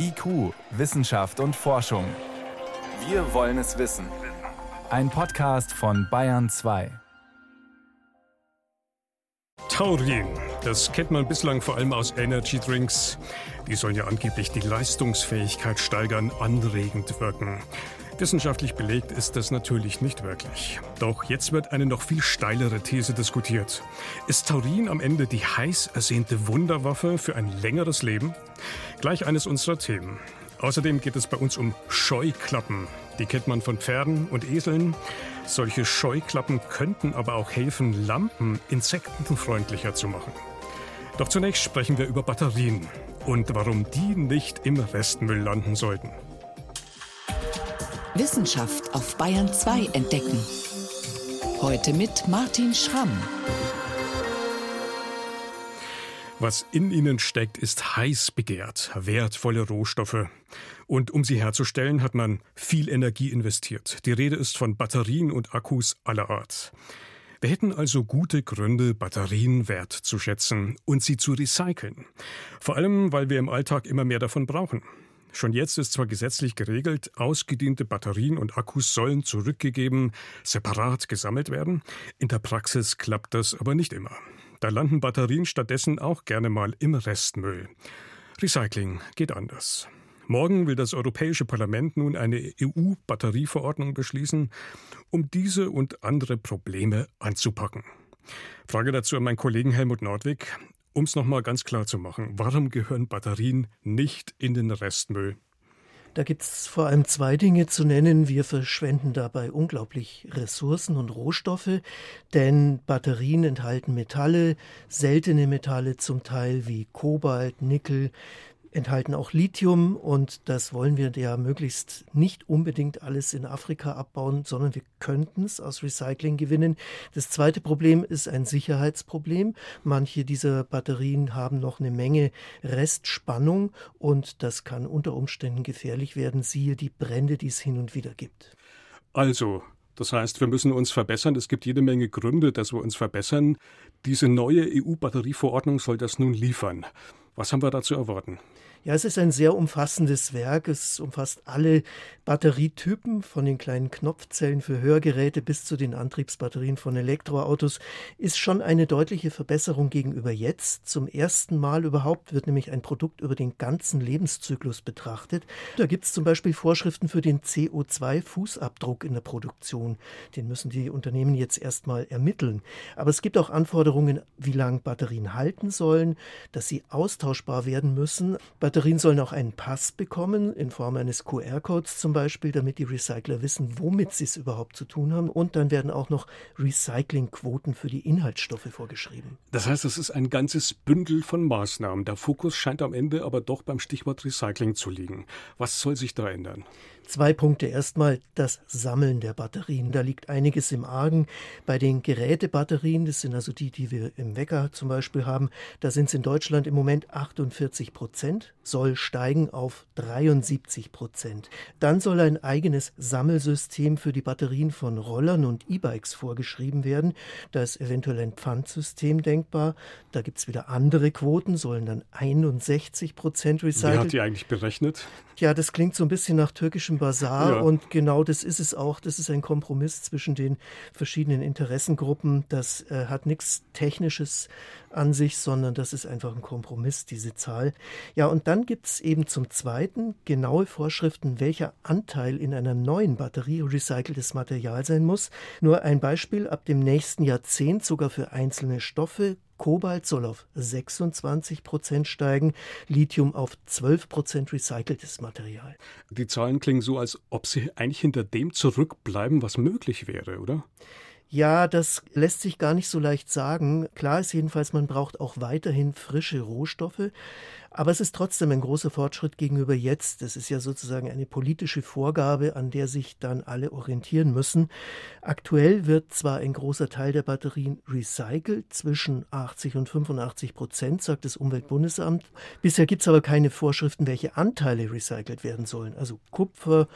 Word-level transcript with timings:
IQ, 0.00 0.52
Wissenschaft 0.70 1.40
und 1.40 1.56
Forschung. 1.56 2.04
Wir 3.08 3.32
wollen 3.34 3.58
es 3.58 3.78
wissen. 3.78 4.06
Ein 4.90 5.10
Podcast 5.10 5.72
von 5.72 6.06
Bayern 6.10 6.48
2. 6.48 6.90
Taurin, 9.68 10.26
das 10.62 10.92
kennt 10.92 11.10
man 11.10 11.26
bislang 11.26 11.60
vor 11.60 11.76
allem 11.76 11.92
aus 11.92 12.14
Energy 12.16 12.58
Drinks. 12.58 13.18
Die 13.66 13.74
sollen 13.74 13.96
ja 13.96 14.04
angeblich 14.04 14.50
die 14.50 14.60
Leistungsfähigkeit 14.60 15.78
steigern, 15.78 16.30
anregend 16.40 17.20
wirken. 17.20 17.60
Wissenschaftlich 18.20 18.74
belegt 18.74 19.12
ist 19.12 19.36
das 19.36 19.52
natürlich 19.52 20.00
nicht 20.00 20.24
wirklich. 20.24 20.80
Doch 20.98 21.24
jetzt 21.24 21.52
wird 21.52 21.70
eine 21.70 21.86
noch 21.86 22.02
viel 22.02 22.20
steilere 22.20 22.80
These 22.80 23.14
diskutiert. 23.14 23.80
Ist 24.26 24.48
Taurin 24.48 24.88
am 24.88 25.00
Ende 25.00 25.28
die 25.28 25.44
heiß 25.44 25.90
ersehnte 25.94 26.48
Wunderwaffe 26.48 27.16
für 27.16 27.36
ein 27.36 27.52
längeres 27.62 28.02
Leben? 28.02 28.34
Gleich 29.00 29.26
eines 29.26 29.46
unserer 29.46 29.78
Themen. 29.78 30.18
Außerdem 30.58 31.00
geht 31.00 31.14
es 31.14 31.28
bei 31.28 31.36
uns 31.36 31.56
um 31.56 31.76
Scheuklappen. 31.88 32.88
Die 33.20 33.26
kennt 33.26 33.46
man 33.46 33.62
von 33.62 33.78
Pferden 33.78 34.26
und 34.26 34.50
Eseln. 34.50 34.96
Solche 35.46 35.84
Scheuklappen 35.84 36.60
könnten 36.68 37.14
aber 37.14 37.34
auch 37.34 37.52
helfen, 37.52 38.04
Lampen 38.04 38.58
insektenfreundlicher 38.68 39.94
zu 39.94 40.08
machen. 40.08 40.32
Doch 41.18 41.28
zunächst 41.28 41.62
sprechen 41.62 41.98
wir 41.98 42.06
über 42.06 42.24
Batterien 42.24 42.88
und 43.26 43.54
warum 43.54 43.88
die 43.92 44.16
nicht 44.16 44.66
im 44.66 44.80
Restmüll 44.80 45.38
landen 45.38 45.76
sollten. 45.76 46.10
Wissenschaft 48.18 48.94
auf 48.94 49.16
Bayern 49.16 49.52
2 49.52 49.90
entdecken. 49.92 50.38
Heute 51.62 51.92
mit 51.92 52.26
Martin 52.26 52.74
Schramm. 52.74 53.10
Was 56.40 56.66
in 56.72 56.90
ihnen 56.90 57.20
steckt, 57.20 57.58
ist 57.58 57.96
heiß 57.96 58.32
begehrt, 58.32 58.90
wertvolle 58.96 59.60
Rohstoffe. 59.60 60.26
Und 60.88 61.12
um 61.12 61.22
sie 61.22 61.40
herzustellen, 61.40 62.02
hat 62.02 62.16
man 62.16 62.40
viel 62.56 62.88
Energie 62.88 63.30
investiert. 63.30 64.04
Die 64.04 64.12
Rede 64.12 64.34
ist 64.34 64.58
von 64.58 64.76
Batterien 64.76 65.30
und 65.30 65.54
Akkus 65.54 65.96
aller 66.02 66.28
Art. 66.28 66.72
Wir 67.40 67.50
hätten 67.50 67.72
also 67.72 68.02
gute 68.02 68.42
Gründe, 68.42 68.94
Batterien 68.94 69.68
wertzuschätzen 69.68 70.76
und 70.84 71.04
sie 71.04 71.16
zu 71.16 71.34
recyceln. 71.34 72.06
Vor 72.60 72.74
allem, 72.74 73.12
weil 73.12 73.30
wir 73.30 73.38
im 73.38 73.48
Alltag 73.48 73.86
immer 73.86 74.04
mehr 74.04 74.18
davon 74.18 74.46
brauchen. 74.46 74.82
Schon 75.32 75.52
jetzt 75.52 75.78
ist 75.78 75.92
zwar 75.92 76.06
gesetzlich 76.06 76.54
geregelt, 76.54 77.12
ausgediente 77.16 77.84
Batterien 77.84 78.38
und 78.38 78.56
Akkus 78.56 78.94
sollen 78.94 79.24
zurückgegeben, 79.24 80.12
separat 80.42 81.08
gesammelt 81.08 81.50
werden. 81.50 81.82
In 82.18 82.28
der 82.28 82.38
Praxis 82.38 82.98
klappt 82.98 83.34
das 83.34 83.54
aber 83.58 83.74
nicht 83.74 83.92
immer. 83.92 84.16
Da 84.60 84.70
landen 84.70 85.00
Batterien 85.00 85.46
stattdessen 85.46 85.98
auch 85.98 86.24
gerne 86.24 86.48
mal 86.48 86.74
im 86.78 86.94
Restmüll. 86.94 87.68
Recycling 88.40 89.00
geht 89.14 89.32
anders. 89.32 89.88
Morgen 90.26 90.66
will 90.66 90.74
das 90.74 90.92
Europäische 90.92 91.44
Parlament 91.44 91.96
nun 91.96 92.14
eine 92.14 92.52
EU-Batterieverordnung 92.60 93.94
beschließen, 93.94 94.50
um 95.10 95.30
diese 95.30 95.70
und 95.70 96.04
andere 96.04 96.36
Probleme 96.36 97.08
anzupacken. 97.18 97.82
Frage 98.68 98.92
dazu 98.92 99.16
an 99.16 99.22
meinen 99.22 99.36
Kollegen 99.36 99.70
Helmut 99.70 100.02
Nordwig. 100.02 100.46
Um 100.98 101.04
es 101.04 101.14
nochmal 101.14 101.44
ganz 101.44 101.62
klar 101.62 101.86
zu 101.86 101.96
machen, 101.96 102.32
warum 102.38 102.70
gehören 102.70 103.06
Batterien 103.06 103.68
nicht 103.84 104.34
in 104.36 104.52
den 104.52 104.72
Restmüll? 104.72 105.36
Da 106.14 106.24
gibt 106.24 106.42
es 106.42 106.66
vor 106.66 106.86
allem 106.86 107.04
zwei 107.04 107.36
Dinge 107.36 107.66
zu 107.68 107.84
nennen. 107.84 108.26
Wir 108.26 108.42
verschwenden 108.42 109.12
dabei 109.12 109.52
unglaublich 109.52 110.26
Ressourcen 110.32 110.96
und 110.96 111.10
Rohstoffe, 111.10 111.82
denn 112.34 112.80
Batterien 112.84 113.44
enthalten 113.44 113.94
Metalle, 113.94 114.56
seltene 114.88 115.46
Metalle 115.46 115.98
zum 115.98 116.24
Teil 116.24 116.66
wie 116.66 116.88
Kobalt, 116.90 117.62
Nickel, 117.62 118.10
enthalten 118.78 119.14
auch 119.14 119.32
Lithium 119.32 119.96
und 119.96 120.48
das 120.48 120.72
wollen 120.72 120.96
wir 120.96 121.12
ja 121.16 121.36
möglichst 121.36 122.06
nicht 122.14 122.48
unbedingt 122.48 123.02
alles 123.02 123.34
in 123.34 123.44
Afrika 123.44 123.92
abbauen, 123.92 124.44
sondern 124.44 124.74
wir 124.74 124.82
könnten 125.00 125.44
es 125.44 125.60
aus 125.60 125.82
Recycling 125.82 126.36
gewinnen. 126.36 126.76
Das 127.12 127.28
zweite 127.28 127.60
Problem 127.60 128.04
ist 128.04 128.28
ein 128.28 128.46
Sicherheitsproblem. 128.46 129.54
Manche 129.84 130.24
dieser 130.24 130.64
Batterien 130.64 131.34
haben 131.34 131.58
noch 131.58 131.80
eine 131.80 131.90
Menge 131.90 132.30
Restspannung 132.62 133.72
und 133.98 134.42
das 134.42 134.64
kann 134.64 134.86
unter 134.86 135.12
Umständen 135.12 135.64
gefährlich 135.64 136.16
werden, 136.16 136.42
siehe 136.42 136.76
die 136.76 136.90
Brände, 136.90 137.36
die 137.36 137.48
es 137.48 137.58
hin 137.58 137.78
und 137.78 137.94
wieder 137.94 138.14
gibt. 138.14 138.56
Also, 139.12 139.62
das 139.96 140.12
heißt, 140.12 140.40
wir 140.40 140.46
müssen 140.46 140.70
uns 140.70 140.92
verbessern. 140.92 141.34
Es 141.34 141.48
gibt 141.48 141.66
jede 141.66 141.82
Menge 141.82 142.08
Gründe, 142.08 142.52
dass 142.52 142.72
wir 142.72 142.80
uns 142.80 142.94
verbessern. 142.94 143.56
Diese 144.06 144.28
neue 144.28 144.68
EU-Batterieverordnung 144.70 145.80
soll 145.80 145.98
das 145.98 146.20
nun 146.20 146.32
liefern. 146.32 146.86
Was 147.34 147.52
haben 147.52 147.62
wir 147.62 147.70
da 147.70 147.82
zu 147.82 147.96
erwarten? 147.96 148.38
Ja, 148.84 148.94
es 148.94 149.04
ist 149.04 149.18
ein 149.18 149.32
sehr 149.32 149.56
umfassendes 149.56 150.32
Werk. 150.32 150.68
Es 150.68 151.00
umfasst 151.00 151.42
alle 151.46 151.82
Batterietypen, 152.24 153.22
von 153.22 153.44
den 153.44 153.58
kleinen 153.58 153.90
Knopfzellen 153.90 154.60
für 154.60 154.80
Hörgeräte 154.80 155.42
bis 155.42 155.64
zu 155.64 155.76
den 155.76 155.94
Antriebsbatterien 155.94 156.76
von 156.76 156.94
Elektroautos. 156.94 157.80
Ist 158.18 158.38
schon 158.38 158.62
eine 158.62 158.86
deutliche 158.86 159.30
Verbesserung 159.30 159.90
gegenüber 159.90 160.30
jetzt. 160.30 160.86
Zum 160.88 161.08
ersten 161.08 161.56
Mal 161.56 161.84
überhaupt 161.84 162.32
wird 162.32 162.46
nämlich 162.46 162.70
ein 162.70 162.80
Produkt 162.80 163.20
über 163.20 163.34
den 163.34 163.58
ganzen 163.58 164.00
Lebenszyklus 164.00 164.80
betrachtet. 164.80 165.44
Da 165.76 165.86
gibt 165.86 166.04
es 166.04 166.12
zum 166.12 166.22
Beispiel 166.22 166.52
Vorschriften 166.52 167.08
für 167.08 167.20
den 167.20 167.40
CO2-Fußabdruck 167.40 169.04
in 169.04 169.14
der 169.14 169.22
Produktion. 169.22 169.98
Den 170.36 170.46
müssen 170.46 170.70
die 170.70 170.88
Unternehmen 170.88 171.34
jetzt 171.34 171.60
erstmal 171.60 172.06
ermitteln. 172.10 172.62
Aber 172.94 173.10
es 173.10 173.22
gibt 173.22 173.38
auch 173.38 173.50
Anforderungen, 173.50 174.20
wie 174.36 174.52
lange 174.52 174.78
Batterien 174.78 175.34
halten 175.34 175.70
sollen, 175.70 176.16
dass 176.52 176.68
sie 176.68 176.84
austauschbar 176.90 177.66
werden 177.66 177.94
müssen. 177.94 178.36
Bei 178.60 178.67
Batterien 178.68 178.98
sollen 178.98 179.18
auch 179.18 179.32
einen 179.32 179.52
Pass 179.52 179.92
bekommen, 179.92 180.52
in 180.52 180.70
Form 180.70 180.98
eines 180.98 181.24
QR-Codes 181.24 181.96
zum 181.96 182.12
Beispiel, 182.12 182.52
damit 182.52 182.76
die 182.76 182.84
Recycler 182.84 183.40
wissen, 183.40 183.78
womit 183.78 184.12
sie 184.12 184.24
es 184.24 184.36
überhaupt 184.36 184.76
zu 184.76 184.84
tun 184.84 185.14
haben. 185.14 185.30
Und 185.30 185.56
dann 185.56 185.70
werden 185.70 185.90
auch 185.90 186.10
noch 186.10 186.26
Recyclingquoten 186.58 187.72
für 187.72 187.86
die 187.86 188.00
Inhaltsstoffe 188.00 188.68
vorgeschrieben. 188.70 189.38
Das 189.52 189.66
heißt, 189.66 189.86
es 189.86 189.96
ist 189.96 190.10
ein 190.10 190.28
ganzes 190.28 190.74
Bündel 190.74 191.22
von 191.22 191.46
Maßnahmen. 191.46 192.04
Der 192.04 192.16
Fokus 192.16 192.56
scheint 192.56 192.82
am 192.82 192.92
Ende 192.92 193.24
aber 193.24 193.40
doch 193.40 193.62
beim 193.62 193.78
Stichwort 193.78 194.26
Recycling 194.26 194.74
zu 194.74 194.90
liegen. 194.90 195.24
Was 195.56 195.80
soll 195.80 195.96
sich 195.96 196.12
da 196.12 196.28
ändern? 196.28 196.66
Zwei 197.08 197.32
Punkte. 197.32 197.64
Erstmal 197.64 198.20
das 198.34 198.60
Sammeln 198.66 199.20
der 199.20 199.32
Batterien. 199.32 199.92
Da 199.92 200.02
liegt 200.02 200.28
einiges 200.28 200.72
im 200.72 200.84
Argen. 200.84 201.26
Bei 201.64 201.78
den 201.78 202.02
Gerätebatterien, 202.02 203.06
das 203.06 203.22
sind 203.22 203.34
also 203.34 203.50
die, 203.50 203.70
die 203.70 203.90
wir 203.90 204.12
im 204.18 204.36
Wecker 204.36 204.72
zum 204.72 204.90
Beispiel 204.90 205.24
haben, 205.24 205.48
da 205.80 205.90
sind 205.90 206.08
es 206.08 206.14
in 206.14 206.20
Deutschland 206.20 206.66
im 206.66 206.74
Moment 206.74 207.08
48 207.08 207.94
Prozent, 207.94 208.52
soll 208.62 208.94
steigen 208.94 209.48
auf 209.48 209.86
73 209.94 210.92
Prozent. 210.92 211.48
Dann 211.80 212.00
soll 212.00 212.20
ein 212.20 212.44
eigenes 212.44 212.92
Sammelsystem 212.98 213.96
für 213.96 214.12
die 214.12 214.20
Batterien 214.20 214.70
von 214.70 214.98
Rollern 214.98 215.46
und 215.46 215.64
E-Bikes 215.70 216.12
vorgeschrieben 216.12 216.84
werden. 216.84 217.14
Da 217.52 217.62
ist 217.62 217.80
eventuell 217.80 218.18
ein 218.18 218.34
Pfandsystem 218.34 219.22
denkbar. 219.22 219.76
Da 220.12 220.20
gibt 220.20 220.36
es 220.36 220.46
wieder 220.46 220.68
andere 220.68 221.10
Quoten, 221.10 221.56
sollen 221.56 221.86
dann 221.86 222.04
61 222.10 223.14
Prozent 223.14 223.62
recycelt. 223.62 223.94
Wer 223.94 224.00
hat 224.00 224.12
die 224.12 224.20
eigentlich 224.20 224.46
berechnet? 224.46 225.06
Ja, 225.38 225.54
das 225.54 225.72
klingt 225.72 225.94
so 225.94 226.04
ein 226.04 226.08
bisschen 226.08 226.36
nach 226.36 226.50
türkischem 226.50 226.97
Basar 226.98 227.56
ja. 227.56 227.60
und 227.60 227.90
genau 227.90 228.24
das 228.24 228.44
ist 228.44 228.60
es 228.60 228.74
auch. 228.74 229.00
Das 229.00 229.18
ist 229.18 229.30
ein 229.30 229.42
Kompromiss 229.42 230.02
zwischen 230.02 230.34
den 230.34 230.56
verschiedenen 230.92 231.42
Interessengruppen. 231.42 232.44
Das 232.48 232.82
äh, 232.90 233.06
hat 233.06 233.26
nichts 233.26 233.62
Technisches 233.72 234.48
an 234.90 235.12
sich, 235.12 235.36
sondern 235.38 235.74
das 235.74 235.92
ist 235.92 236.06
einfach 236.06 236.34
ein 236.34 236.42
Kompromiss, 236.42 237.06
diese 237.06 237.34
Zahl. 237.34 237.74
Ja, 238.14 238.26
und 238.26 238.48
dann 238.48 238.66
gibt 238.66 238.86
es 238.86 239.00
eben 239.00 239.26
zum 239.26 239.50
Zweiten 239.50 240.14
genaue 240.24 240.66
Vorschriften, 240.66 241.40
welcher 241.40 241.74
Anteil 241.82 242.38
in 242.38 242.54
einer 242.54 242.74
neuen 242.74 243.16
Batterie 243.16 243.60
recyceltes 243.60 244.34
Material 244.34 244.84
sein 244.84 245.04
muss. 245.04 245.30
Nur 245.60 245.82
ein 245.82 246.00
Beispiel, 246.00 246.48
ab 246.48 246.64
dem 246.64 246.80
nächsten 246.80 247.24
Jahrzehnt 247.24 247.84
sogar 247.84 248.10
für 248.10 248.32
einzelne 248.32 248.80
Stoffe 248.80 249.36
Kobalt 249.58 250.06
soll 250.06 250.24
auf 250.24 250.46
26 250.54 251.62
Prozent 251.62 252.08
steigen, 252.08 252.54
Lithium 252.86 253.34
auf 253.34 253.58
12 253.66 254.08
Prozent 254.08 254.52
recyceltes 254.52 255.20
Material. 255.20 255.76
Die 256.10 256.26
Zahlen 256.26 256.60
klingen 256.60 256.80
so, 256.80 256.98
als 256.98 257.20
ob 257.28 257.46
sie 257.46 257.70
eigentlich 257.76 258.00
hinter 258.00 258.24
dem 258.24 258.54
zurückbleiben, 258.54 259.42
was 259.42 259.58
möglich 259.58 260.06
wäre, 260.06 260.38
oder? 260.38 260.64
Ja, 261.30 261.68
das 261.68 262.02
lässt 262.14 262.40
sich 262.40 262.56
gar 262.56 262.72
nicht 262.72 262.88
so 262.88 262.98
leicht 262.98 263.30
sagen. 263.30 263.86
Klar 263.94 264.20
ist 264.20 264.32
jedenfalls, 264.32 264.72
man 264.72 264.86
braucht 264.86 265.20
auch 265.20 265.34
weiterhin 265.38 265.92
frische 265.92 266.40
Rohstoffe. 266.40 267.10
Aber 267.70 267.90
es 267.90 268.00
ist 268.00 268.14
trotzdem 268.14 268.50
ein 268.50 268.62
großer 268.62 268.88
Fortschritt 268.88 269.36
gegenüber 269.36 269.74
jetzt. 269.74 270.22
Das 270.22 270.36
ist 270.36 270.48
ja 270.48 270.58
sozusagen 270.58 271.10
eine 271.10 271.26
politische 271.26 271.82
Vorgabe, 271.82 272.56
an 272.56 272.70
der 272.70 272.88
sich 272.88 273.18
dann 273.18 273.42
alle 273.42 273.72
orientieren 273.72 274.32
müssen. 274.32 274.70
Aktuell 275.20 275.86
wird 275.86 276.14
zwar 276.14 276.38
ein 276.38 276.54
großer 276.54 276.88
Teil 276.88 277.12
der 277.12 277.22
Batterien 277.22 277.82
recycelt, 277.86 278.72
zwischen 278.72 279.26
80 279.30 279.76
und 279.76 279.88
85 279.90 280.54
Prozent, 280.54 281.02
sagt 281.02 281.26
das 281.26 281.36
Umweltbundesamt. 281.36 282.24
Bisher 282.62 282.86
gibt 282.86 283.02
es 283.02 283.08
aber 283.08 283.20
keine 283.20 283.50
Vorschriften, 283.50 284.06
welche 284.06 284.38
Anteile 284.38 284.90
recycelt 284.90 285.44
werden 285.44 285.66
sollen. 285.66 285.94
Also 285.98 286.18
Kupfer, 286.30 286.88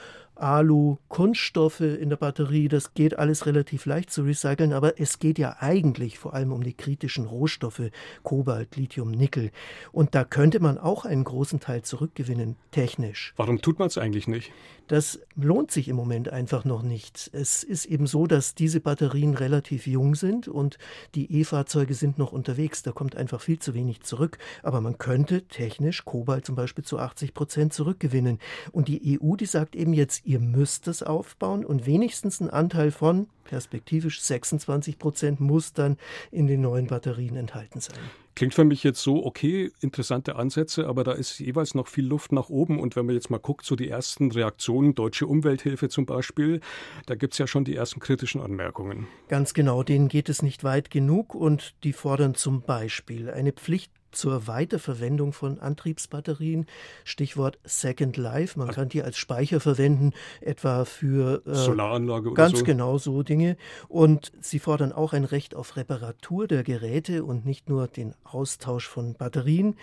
Alu, 0.43 0.97
Kunststoffe 1.09 1.81
in 1.81 2.09
der 2.09 2.17
Batterie, 2.17 2.69
das 2.69 2.95
geht 2.95 3.19
alles 3.19 3.47
relativ 3.47 3.87
leicht 3.87 4.11
zu 4.11 4.23
recyceln, 4.23 4.73
aber 4.73 5.01
es 5.01 5.19
geht 5.21 5.39
ja 5.39 5.57
eigentlich 5.61 6.19
vor 6.19 6.35
allem 6.35 6.53
um 6.53 6.63
die 6.63 6.75
kritischen 6.75 7.27
Rohstoffe, 7.27 7.91
Kobalt, 8.25 8.77
Lithium, 8.77 9.13
Nickel. 9.13 9.53
Und 9.93 10.15
da 10.15 10.25
könnte 10.25 10.59
man 10.61 10.79
auch 10.79 11.05
einen 11.05 11.25
großen 11.25 11.61
Teil 11.61 11.83
zurückgewinnen, 11.83 12.57
technisch. 12.73 13.33
Warum 13.37 13.63
tut 13.63 13.79
man 13.79 13.87
es 13.87 13.99
eigentlich 13.99 14.27
nicht? 14.27 14.53
Das 14.93 15.21
lohnt 15.37 15.71
sich 15.71 15.89
im 15.89 15.97
Moment 15.97 16.29
einfach 16.29 16.67
noch 16.67 16.83
nicht. 16.83 17.31
Es 17.33 17.63
ist 17.63 17.87
eben 17.87 18.07
so, 18.07 18.27
dass 18.27 18.55
diese 18.55 18.79
Batterien 18.79 19.33
relativ 19.33 19.87
jung 19.87 20.15
sind 20.15 20.49
und 20.49 20.77
die 21.15 21.41
E-Fahrzeuge 21.41 21.95
sind 21.95 22.19
noch 22.19 22.31
unterwegs. 22.31 22.83
Da 22.83 22.93
kommt 22.93 23.17
einfach 23.17 23.41
viel 23.41 23.59
zu 23.59 23.73
wenig 23.73 24.03
zurück. 24.03 24.37
Aber 24.63 24.83
man 24.83 24.99
könnte 24.99 25.45
technisch 25.49 26.05
Kobalt 26.05 26.45
zum 26.45 26.57
Beispiel 26.57 26.85
zu 26.85 26.99
80 26.99 27.33
Prozent 27.33 27.73
zurückgewinnen. 27.73 28.39
Und 28.71 28.87
die 28.89 29.19
EU, 29.19 29.35
die 29.37 29.47
sagt 29.47 29.77
eben 29.77 29.95
jetzt, 29.95 30.27
ihr 30.27 30.41
müsst 30.41 30.87
es 30.89 31.03
aufbauen 31.03 31.65
und 31.65 31.87
wenigstens 31.87 32.41
ein 32.41 32.51
Anteil 32.51 32.91
von 32.91 33.29
perspektivisch 33.45 34.21
26 34.21 34.99
Prozent 34.99 35.41
muss 35.41 35.73
dann 35.73 35.97
in 36.31 36.47
den 36.47 36.61
neuen 36.61 36.89
Batterien 36.89 37.37
enthalten 37.37 37.81
sein. 37.81 37.97
Klingt 38.35 38.55
für 38.55 38.65
mich 38.65 38.83
jetzt 38.83 39.03
so, 39.03 39.25
okay, 39.27 39.71
interessante 39.81 40.37
Ansätze, 40.37 40.87
aber 40.87 41.05
da 41.05 41.13
ist 41.13 41.39
jeweils 41.39 41.75
noch 41.75 41.87
viel 41.87 42.07
Luft 42.07 42.33
nach 42.33 42.49
oben. 42.49 42.81
Und 42.81 42.97
wenn 42.97 43.07
man 43.07 43.15
jetzt 43.15 43.31
mal 43.31 43.39
guckt, 43.39 43.67
so 43.67 43.77
die 43.77 43.89
ersten 43.89 44.31
Reaktionen, 44.31 44.95
Deutsche 44.95 45.27
Umwelthilfe 45.27 45.89
zum 45.89 46.07
Beispiel, 46.07 46.61
da 47.07 47.15
gibt 47.15 47.35
es 47.35 47.39
ja 47.39 47.47
schon 47.47 47.65
die 47.65 47.77
ersten 47.77 48.01
kritischen 48.01 48.41
Anmerkungen. 48.41 49.07
Ganz 49.29 49.53
genau, 49.53 49.83
denen 49.83 50.09
geht 50.09 50.29
es 50.29 50.43
nicht 50.43 50.65
weit 50.65 50.91
genug 50.91 51.35
und 51.35 51.75
die 51.85 51.93
fordern 51.93 52.35
zum 52.35 52.63
Beispiel 52.63 53.31
eine 53.31 53.53
Pflicht 53.53 53.93
zur 54.13 54.47
Weiterverwendung 54.47 55.33
von 55.33 55.59
Antriebsbatterien. 55.59 56.67
Stichwort 57.05 57.59
Second 57.65 58.17
Life. 58.17 58.59
Man 58.59 58.69
kann 58.69 58.89
die 58.89 59.03
als 59.03 59.17
Speicher 59.17 59.61
verwenden, 59.61 60.13
etwa 60.41 60.85
für 60.85 61.43
äh, 61.47 61.55
Solaranlage 61.55 62.31
oder 62.31 62.37
ganz 62.37 62.61
so. 62.61 62.65
genau 62.65 62.99
so 62.99 63.23
Dinge. 63.23 63.57
Und 63.89 64.33
sie 64.41 64.59
fordern 64.59 64.93
auch 64.93 65.13
ein 65.13 65.25
Recht 65.25 65.55
auf 65.55 65.77
Reparatur 65.77 66.47
der 66.47 66.63
Geräte 66.63 67.25
und 67.25 67.45
nicht 67.45 67.69
nur 67.69 67.89
den 67.89 68.15
Austausch 68.25 68.87
von 68.87 69.15
Batterien. 69.15 69.77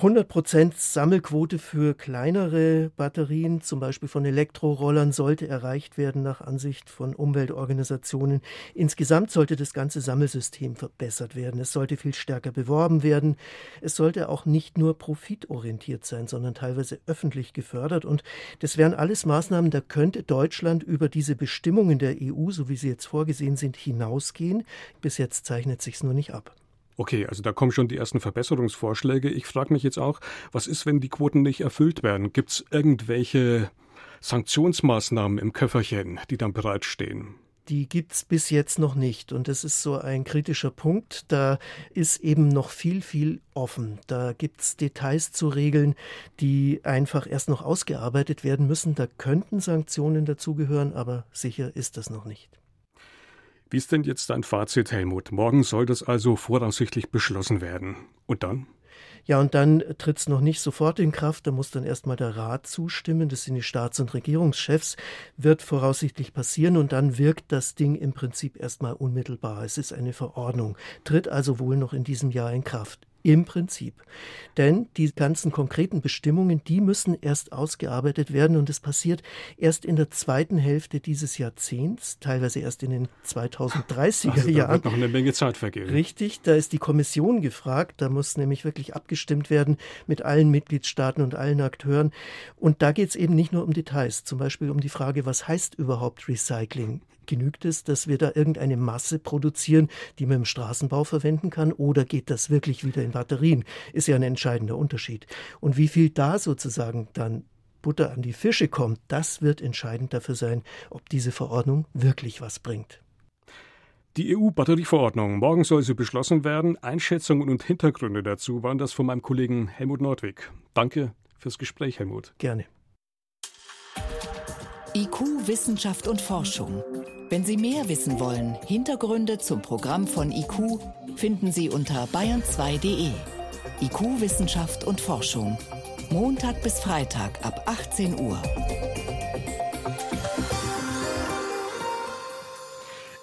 100% 0.00 0.72
Sammelquote 0.76 1.60
für 1.60 1.94
kleinere 1.94 2.90
Batterien, 2.96 3.60
zum 3.60 3.78
Beispiel 3.78 4.08
von 4.08 4.24
Elektrorollern, 4.24 5.12
sollte 5.12 5.46
erreicht 5.46 5.96
werden 5.96 6.24
nach 6.24 6.40
Ansicht 6.40 6.90
von 6.90 7.14
Umweltorganisationen. 7.14 8.40
Insgesamt 8.74 9.30
sollte 9.30 9.54
das 9.54 9.72
ganze 9.72 10.00
Sammelsystem 10.00 10.74
verbessert 10.74 11.36
werden. 11.36 11.60
Es 11.60 11.70
sollte 11.70 11.96
viel 11.96 12.12
stärker 12.12 12.50
beworben 12.50 13.04
werden. 13.04 13.36
Es 13.82 13.94
sollte 13.94 14.28
auch 14.28 14.46
nicht 14.46 14.78
nur 14.78 14.98
profitorientiert 14.98 16.04
sein, 16.04 16.26
sondern 16.26 16.54
teilweise 16.54 16.98
öffentlich 17.06 17.52
gefördert. 17.52 18.04
Und 18.04 18.24
das 18.58 18.76
wären 18.76 18.94
alles 18.94 19.24
Maßnahmen, 19.26 19.70
da 19.70 19.80
könnte 19.80 20.24
Deutschland 20.24 20.82
über 20.82 21.08
diese 21.08 21.36
Bestimmungen 21.36 22.00
der 22.00 22.16
EU, 22.20 22.50
so 22.50 22.68
wie 22.68 22.76
sie 22.76 22.88
jetzt 22.88 23.06
vorgesehen 23.06 23.56
sind, 23.56 23.76
hinausgehen. 23.76 24.64
Bis 25.00 25.18
jetzt 25.18 25.46
zeichnet 25.46 25.82
sich 25.82 25.94
es 25.94 26.02
nur 26.02 26.14
nicht 26.14 26.34
ab. 26.34 26.52
Okay, 26.96 27.26
also 27.26 27.42
da 27.42 27.52
kommen 27.52 27.72
schon 27.72 27.88
die 27.88 27.96
ersten 27.96 28.20
Verbesserungsvorschläge. 28.20 29.28
Ich 29.28 29.46
frage 29.46 29.72
mich 29.72 29.82
jetzt 29.82 29.98
auch, 29.98 30.20
was 30.52 30.66
ist, 30.66 30.86
wenn 30.86 31.00
die 31.00 31.08
Quoten 31.08 31.42
nicht 31.42 31.60
erfüllt 31.60 32.02
werden? 32.02 32.32
Gibt 32.32 32.50
es 32.50 32.64
irgendwelche 32.70 33.70
Sanktionsmaßnahmen 34.20 35.38
im 35.38 35.52
Köfferchen, 35.52 36.20
die 36.30 36.36
dann 36.36 36.52
bereitstehen? 36.52 37.34
die 37.68 37.88
gibt 37.88 38.12
es 38.12 38.24
bis 38.24 38.50
jetzt 38.50 38.78
noch 38.78 38.94
nicht. 38.94 39.32
Und 39.32 39.48
das 39.48 39.64
ist 39.64 39.82
so 39.82 39.98
ein 39.98 40.24
kritischer 40.24 40.70
Punkt. 40.70 41.24
Da 41.28 41.58
ist 41.92 42.18
eben 42.18 42.48
noch 42.48 42.70
viel, 42.70 43.00
viel 43.00 43.40
offen. 43.54 43.98
Da 44.06 44.32
gibt 44.32 44.60
es 44.60 44.76
Details 44.76 45.32
zu 45.32 45.48
regeln, 45.48 45.94
die 46.40 46.80
einfach 46.84 47.26
erst 47.26 47.48
noch 47.48 47.62
ausgearbeitet 47.62 48.44
werden 48.44 48.66
müssen. 48.66 48.94
Da 48.94 49.06
könnten 49.06 49.60
Sanktionen 49.60 50.26
dazugehören, 50.26 50.92
aber 50.92 51.24
sicher 51.32 51.74
ist 51.74 51.96
das 51.96 52.10
noch 52.10 52.24
nicht. 52.24 52.50
Wie 53.74 53.78
ist 53.78 53.90
denn 53.90 54.04
jetzt 54.04 54.30
dein 54.30 54.44
Fazit, 54.44 54.92
Helmut? 54.92 55.32
Morgen 55.32 55.64
soll 55.64 55.84
das 55.84 56.04
also 56.04 56.36
voraussichtlich 56.36 57.10
beschlossen 57.10 57.60
werden. 57.60 57.96
Und 58.24 58.44
dann? 58.44 58.68
Ja, 59.24 59.40
und 59.40 59.52
dann 59.52 59.82
tritt 59.98 60.18
es 60.18 60.28
noch 60.28 60.40
nicht 60.40 60.60
sofort 60.60 61.00
in 61.00 61.10
Kraft, 61.10 61.48
da 61.48 61.50
muss 61.50 61.72
dann 61.72 61.82
erstmal 61.82 62.14
der 62.14 62.36
Rat 62.36 62.68
zustimmen, 62.68 63.28
das 63.28 63.42
sind 63.42 63.56
die 63.56 63.64
Staats- 63.64 63.98
und 63.98 64.14
Regierungschefs, 64.14 64.96
wird 65.36 65.60
voraussichtlich 65.60 66.32
passieren 66.32 66.76
und 66.76 66.92
dann 66.92 67.18
wirkt 67.18 67.50
das 67.50 67.74
Ding 67.74 67.96
im 67.96 68.12
Prinzip 68.12 68.60
erstmal 68.60 68.92
unmittelbar. 68.92 69.64
Es 69.64 69.76
ist 69.76 69.92
eine 69.92 70.12
Verordnung, 70.12 70.76
tritt 71.02 71.26
also 71.26 71.58
wohl 71.58 71.76
noch 71.76 71.92
in 71.94 72.04
diesem 72.04 72.30
Jahr 72.30 72.52
in 72.52 72.62
Kraft. 72.62 73.08
Im 73.26 73.46
Prinzip. 73.46 73.94
Denn 74.58 74.86
die 74.98 75.10
ganzen 75.10 75.50
konkreten 75.50 76.02
Bestimmungen, 76.02 76.60
die 76.68 76.82
müssen 76.82 77.16
erst 77.18 77.52
ausgearbeitet 77.52 78.34
werden 78.34 78.58
und 78.58 78.68
es 78.68 78.80
passiert 78.80 79.22
erst 79.56 79.86
in 79.86 79.96
der 79.96 80.10
zweiten 80.10 80.58
Hälfte 80.58 81.00
dieses 81.00 81.38
Jahrzehnts, 81.38 82.18
teilweise 82.20 82.60
erst 82.60 82.82
in 82.82 82.90
den 82.90 83.08
2030er 83.26 84.30
also 84.30 84.48
Jahren. 84.50 84.68
Da 84.68 84.72
wird 84.74 84.84
noch 84.84 84.92
eine 84.92 85.08
Menge 85.08 85.32
Zeit 85.32 85.56
vergehen. 85.56 85.88
Richtig, 85.88 86.42
da 86.42 86.54
ist 86.54 86.74
die 86.74 86.78
Kommission 86.78 87.40
gefragt, 87.40 87.94
da 88.02 88.10
muss 88.10 88.36
nämlich 88.36 88.66
wirklich 88.66 88.94
abgestimmt 88.94 89.48
werden 89.48 89.78
mit 90.06 90.20
allen 90.20 90.50
Mitgliedstaaten 90.50 91.22
und 91.22 91.34
allen 91.34 91.62
Akteuren. 91.62 92.12
Und 92.56 92.82
da 92.82 92.92
geht 92.92 93.08
es 93.08 93.16
eben 93.16 93.34
nicht 93.34 93.52
nur 93.52 93.64
um 93.64 93.72
Details, 93.72 94.24
zum 94.24 94.38
Beispiel 94.38 94.68
um 94.68 94.80
die 94.80 94.90
Frage, 94.90 95.24
was 95.24 95.48
heißt 95.48 95.76
überhaupt 95.76 96.28
Recycling? 96.28 97.00
Genügt 97.26 97.64
es, 97.64 97.84
dass 97.84 98.08
wir 98.08 98.18
da 98.18 98.32
irgendeine 98.34 98.76
Masse 98.76 99.18
produzieren, 99.18 99.88
die 100.18 100.26
man 100.26 100.38
im 100.38 100.44
Straßenbau 100.44 101.04
verwenden 101.04 101.50
kann, 101.50 101.72
oder 101.72 102.04
geht 102.04 102.30
das 102.30 102.50
wirklich 102.50 102.84
wieder 102.84 103.02
in 103.02 103.12
Batterien? 103.12 103.64
Ist 103.92 104.08
ja 104.08 104.16
ein 104.16 104.22
entscheidender 104.22 104.76
Unterschied. 104.76 105.26
Und 105.60 105.76
wie 105.76 105.88
viel 105.88 106.10
da 106.10 106.38
sozusagen 106.38 107.08
dann 107.12 107.44
Butter 107.82 108.12
an 108.12 108.22
die 108.22 108.32
Fische 108.32 108.68
kommt, 108.68 108.98
das 109.08 109.42
wird 109.42 109.60
entscheidend 109.60 110.14
dafür 110.14 110.34
sein, 110.34 110.62
ob 110.90 111.08
diese 111.10 111.32
Verordnung 111.32 111.86
wirklich 111.92 112.40
was 112.40 112.58
bringt. 112.58 113.02
Die 114.16 114.36
EU-Batterieverordnung. 114.36 115.38
Morgen 115.38 115.64
soll 115.64 115.82
sie 115.82 115.94
beschlossen 115.94 116.44
werden. 116.44 116.80
Einschätzungen 116.82 117.48
und 117.50 117.64
Hintergründe 117.64 118.22
dazu 118.22 118.62
waren 118.62 118.78
das 118.78 118.92
von 118.92 119.06
meinem 119.06 119.22
Kollegen 119.22 119.66
Helmut 119.66 120.00
Nordwig. 120.00 120.52
Danke 120.72 121.12
fürs 121.36 121.58
Gespräch, 121.58 121.98
Helmut. 121.98 122.32
Gerne. 122.38 122.66
IQ, 124.96 125.48
Wissenschaft 125.48 126.06
und 126.06 126.20
Forschung. 126.20 126.84
Wenn 127.28 127.44
Sie 127.44 127.56
mehr 127.56 127.88
wissen 127.88 128.20
wollen, 128.20 128.56
Hintergründe 128.64 129.38
zum 129.38 129.60
Programm 129.60 130.06
von 130.06 130.30
IQ 130.30 130.78
finden 131.16 131.50
Sie 131.50 131.68
unter 131.68 132.04
bayern2.de. 132.04 133.10
IQ, 133.80 134.20
Wissenschaft 134.20 134.84
und 134.84 135.00
Forschung. 135.00 135.58
Montag 136.10 136.62
bis 136.62 136.78
Freitag 136.78 137.44
ab 137.44 137.64
18 137.66 138.20
Uhr. 138.20 138.40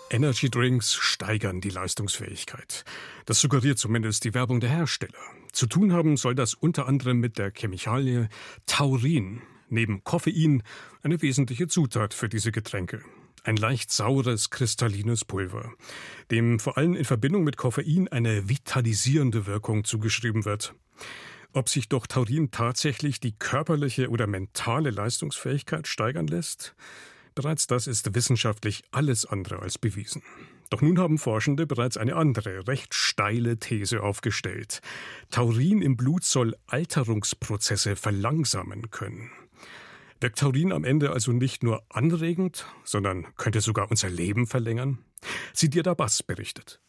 Energy 0.10 0.50
Drinks 0.50 0.94
steigern 0.94 1.62
die 1.62 1.70
Leistungsfähigkeit. 1.70 2.84
Das 3.26 3.40
suggeriert 3.40 3.80
zumindest 3.80 4.26
die 4.26 4.34
Werbung 4.34 4.60
der 4.60 4.72
Hersteller. 4.72 5.14
Zu 5.54 5.68
tun 5.68 5.94
haben 5.94 6.18
soll 6.18 6.36
das 6.36 6.54
unter 6.54 6.90
anderem 6.90 7.22
mit 7.22 7.38
der 7.38 7.50
Chemikalie 7.52 8.28
Taurin 8.66 9.42
neben 9.72 10.04
Koffein 10.04 10.64
eine 11.02 11.22
wesentliche 11.22 11.68
Zutat 11.68 12.14
für 12.14 12.30
diese 12.30 12.52
Getränke. 12.52 13.02
Ein 13.44 13.56
leicht 13.56 13.92
saures, 13.92 14.52
kristallines 14.52 15.26
Pulver, 15.26 15.74
dem 16.30 16.60
vor 16.60 16.78
allem 16.78 16.96
in 16.96 17.06
Verbindung 17.06 17.44
mit 17.44 17.58
Koffein 17.58 18.08
eine 18.08 18.48
vitalisierende 18.48 19.48
Wirkung 19.48 19.84
zugeschrieben 19.84 20.46
wird. 20.46 20.76
Ob 21.54 21.68
sich 21.68 21.90
durch 21.90 22.08
Taurin 22.08 22.52
tatsächlich 22.52 23.20
die 23.20 23.34
körperliche 23.34 24.10
oder 24.10 24.28
mentale 24.28 24.92
Leistungsfähigkeit 24.92 25.88
steigern 25.88 26.28
lässt? 26.28 26.76
Bereits 27.34 27.68
das 27.68 27.88
ist 27.88 28.14
wissenschaftlich 28.14 28.84
alles 28.92 29.26
andere 29.26 29.60
als 29.60 29.78
bewiesen. 29.78 30.22
Doch 30.70 30.82
nun 30.82 31.00
haben 31.00 31.18
Forschende 31.18 31.68
bereits 31.68 31.98
eine 31.98 32.16
andere, 32.16 32.68
recht 32.68 32.94
steile 32.94 33.58
These 33.58 34.02
aufgestellt. 34.02 34.82
Taurin 35.30 35.82
im 35.82 35.98
Blut 35.98 36.24
soll 36.24 36.56
Alterungsprozesse 36.68 37.98
verlangsamen 37.98 38.90
können. 38.90 39.32
Wirkt 40.22 40.38
Taurin 40.38 40.72
am 40.72 40.84
Ende 40.84 41.12
also 41.12 41.32
nicht 41.32 41.64
nur 41.64 41.82
anregend, 41.90 42.68
sondern 42.84 43.26
könnte 43.38 43.60
sogar 43.60 43.90
unser 43.90 44.08
Leben 44.08 44.46
verlängern? 44.46 45.00
Sidir 45.52 45.82
Bass 45.96 46.22
berichtet. 46.22 46.80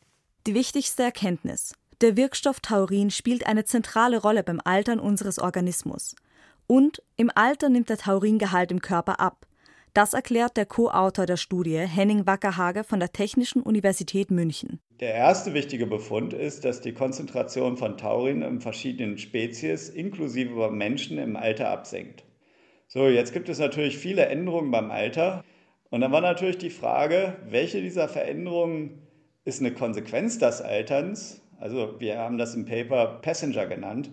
Die 0.47 0.55
wichtigste 0.55 1.03
Erkenntnis. 1.03 1.75
Der 2.03 2.19
Wirkstoff 2.19 2.61
Taurin 2.61 3.11
spielt 3.11 3.47
eine 3.47 3.65
zentrale 3.65 4.21
Rolle 4.21 4.43
beim 4.43 4.61
Altern 4.63 5.01
unseres 5.01 5.39
Organismus. 5.39 6.15
Und 6.67 7.03
im 7.17 7.31
Alter 7.35 7.71
nimmt 7.71 7.89
der 7.89 7.97
Tauringehalt 7.97 8.71
im 8.71 8.83
Körper 8.83 9.19
ab. 9.19 9.47
Das 9.95 10.13
erklärt 10.13 10.59
der 10.59 10.67
Co-Autor 10.67 11.25
der 11.25 11.39
Studie, 11.39 11.79
Henning 11.79 12.27
Wackerhage 12.27 12.85
von 12.85 13.01
der 13.01 13.13
Technischen 13.13 13.63
Universität 13.63 14.31
München. 14.31 14.79
Der 15.01 15.15
erste 15.15 15.55
wichtige 15.55 15.87
Befund 15.87 16.35
ist, 16.35 16.67
dass 16.67 16.83
die 16.83 16.93
Konzentration 16.93 17.79
von 17.79 17.97
Taurin 17.97 18.43
in 18.43 18.61
verschiedenen 18.61 19.17
Spezies 19.17 19.89
inklusive 19.89 20.55
beim 20.55 20.77
Menschen 20.77 21.17
im 21.17 21.37
Alter 21.37 21.71
absenkt. 21.71 22.25
So, 22.95 23.09
jetzt 23.09 23.33
gibt 23.33 23.49
es 23.49 23.59
natürlich 23.59 23.97
viele 23.97 24.27
Änderungen 24.27 24.71
beim 24.71 24.91
Alter. 24.91 25.43
Und 25.89 26.03
dann 26.03 26.13
war 26.13 26.21
natürlich 26.21 26.59
die 26.59 26.69
Frage, 26.69 27.39
welche 27.49 27.81
dieser 27.81 28.07
Veränderungen 28.07 29.01
ist 29.47 29.61
eine 29.61 29.73
Konsequenz 29.73 30.39
des 30.39 30.61
Alterns? 30.61 31.41
Also 31.59 31.99
wir 32.01 32.19
haben 32.19 32.37
das 32.37 32.55
im 32.55 32.67
Paper 32.67 33.19
Passenger 33.23 33.65
genannt. 33.65 34.11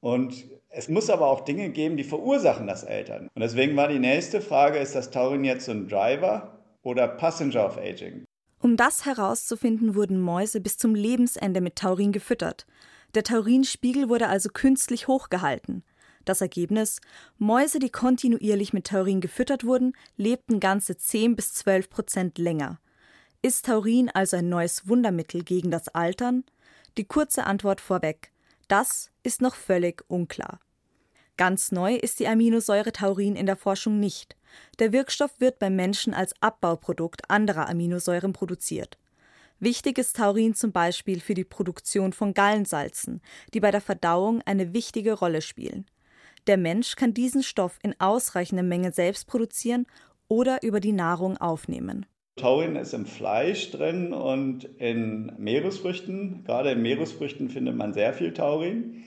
Und 0.00 0.44
Es 0.68 0.90
muss 0.90 1.08
aber 1.08 1.26
auch 1.26 1.40
Dinge 1.40 1.70
geben, 1.70 1.96
die 1.96 2.04
verursachen 2.04 2.66
das 2.66 2.84
Altern. 2.84 3.30
Und 3.34 3.40
deswegen 3.40 3.76
war 3.76 3.88
die 3.88 3.98
nächste 3.98 4.42
Frage, 4.42 4.78
ist 4.78 4.94
das 4.94 5.10
Taurin 5.10 5.44
jetzt 5.44 5.64
so 5.64 5.72
ein 5.72 5.88
Driver 5.88 6.58
oder 6.82 7.08
Passenger 7.08 7.64
of 7.64 7.78
Aging? 7.78 8.24
Um 8.60 8.76
das 8.76 9.06
herauszufinden, 9.06 9.94
wurden 9.94 10.20
Mäuse 10.20 10.60
bis 10.60 10.76
zum 10.76 10.94
Lebensende 10.94 11.62
mit 11.62 11.76
Taurin 11.76 12.12
gefüttert. 12.12 12.66
Der 13.14 13.22
Taurinspiegel 13.22 14.10
wurde 14.10 14.28
also 14.28 14.50
künstlich 14.50 15.08
hochgehalten. 15.08 15.82
Das 16.24 16.40
Ergebnis: 16.40 17.00
Mäuse, 17.38 17.78
die 17.78 17.90
kontinuierlich 17.90 18.72
mit 18.72 18.86
Taurin 18.86 19.20
gefüttert 19.20 19.64
wurden, 19.64 19.94
lebten 20.16 20.60
ganze 20.60 20.96
10 20.96 21.36
bis 21.36 21.52
12 21.54 21.90
Prozent 21.90 22.38
länger. 22.38 22.80
Ist 23.42 23.66
Taurin 23.66 24.08
also 24.08 24.36
ein 24.36 24.48
neues 24.48 24.88
Wundermittel 24.88 25.42
gegen 25.42 25.70
das 25.70 25.88
Altern? 25.88 26.44
Die 26.96 27.04
kurze 27.04 27.44
Antwort 27.44 27.80
vorweg: 27.80 28.32
Das 28.68 29.10
ist 29.22 29.42
noch 29.42 29.54
völlig 29.54 30.04
unklar. 30.08 30.60
Ganz 31.36 31.72
neu 31.72 31.96
ist 31.96 32.20
die 32.20 32.28
Aminosäure 32.28 32.92
Taurin 32.92 33.36
in 33.36 33.46
der 33.46 33.56
Forschung 33.56 33.98
nicht. 33.98 34.36
Der 34.78 34.92
Wirkstoff 34.92 35.40
wird 35.40 35.58
beim 35.58 35.74
Menschen 35.74 36.14
als 36.14 36.34
Abbauprodukt 36.40 37.30
anderer 37.30 37.68
Aminosäuren 37.68 38.32
produziert. 38.32 38.98
Wichtig 39.58 39.98
ist 39.98 40.16
Taurin 40.16 40.54
zum 40.54 40.72
Beispiel 40.72 41.20
für 41.20 41.34
die 41.34 41.44
Produktion 41.44 42.12
von 42.12 42.34
Gallensalzen, 42.34 43.22
die 43.54 43.60
bei 43.60 43.70
der 43.70 43.80
Verdauung 43.80 44.42
eine 44.42 44.72
wichtige 44.72 45.14
Rolle 45.14 45.40
spielen. 45.40 45.86
Der 46.46 46.56
Mensch 46.56 46.96
kann 46.96 47.14
diesen 47.14 47.42
Stoff 47.42 47.78
in 47.82 47.94
ausreichender 48.00 48.64
Menge 48.64 48.92
selbst 48.92 49.28
produzieren 49.28 49.86
oder 50.28 50.62
über 50.62 50.80
die 50.80 50.92
Nahrung 50.92 51.36
aufnehmen. 51.36 52.06
Taurin 52.36 52.76
ist 52.76 52.94
im 52.94 53.06
Fleisch 53.06 53.70
drin 53.70 54.12
und 54.12 54.64
in 54.64 55.32
Meeresfrüchten. 55.38 56.44
Gerade 56.44 56.72
in 56.72 56.82
Meeresfrüchten 56.82 57.50
findet 57.50 57.76
man 57.76 57.92
sehr 57.92 58.14
viel 58.14 58.32
Taurin. 58.32 59.04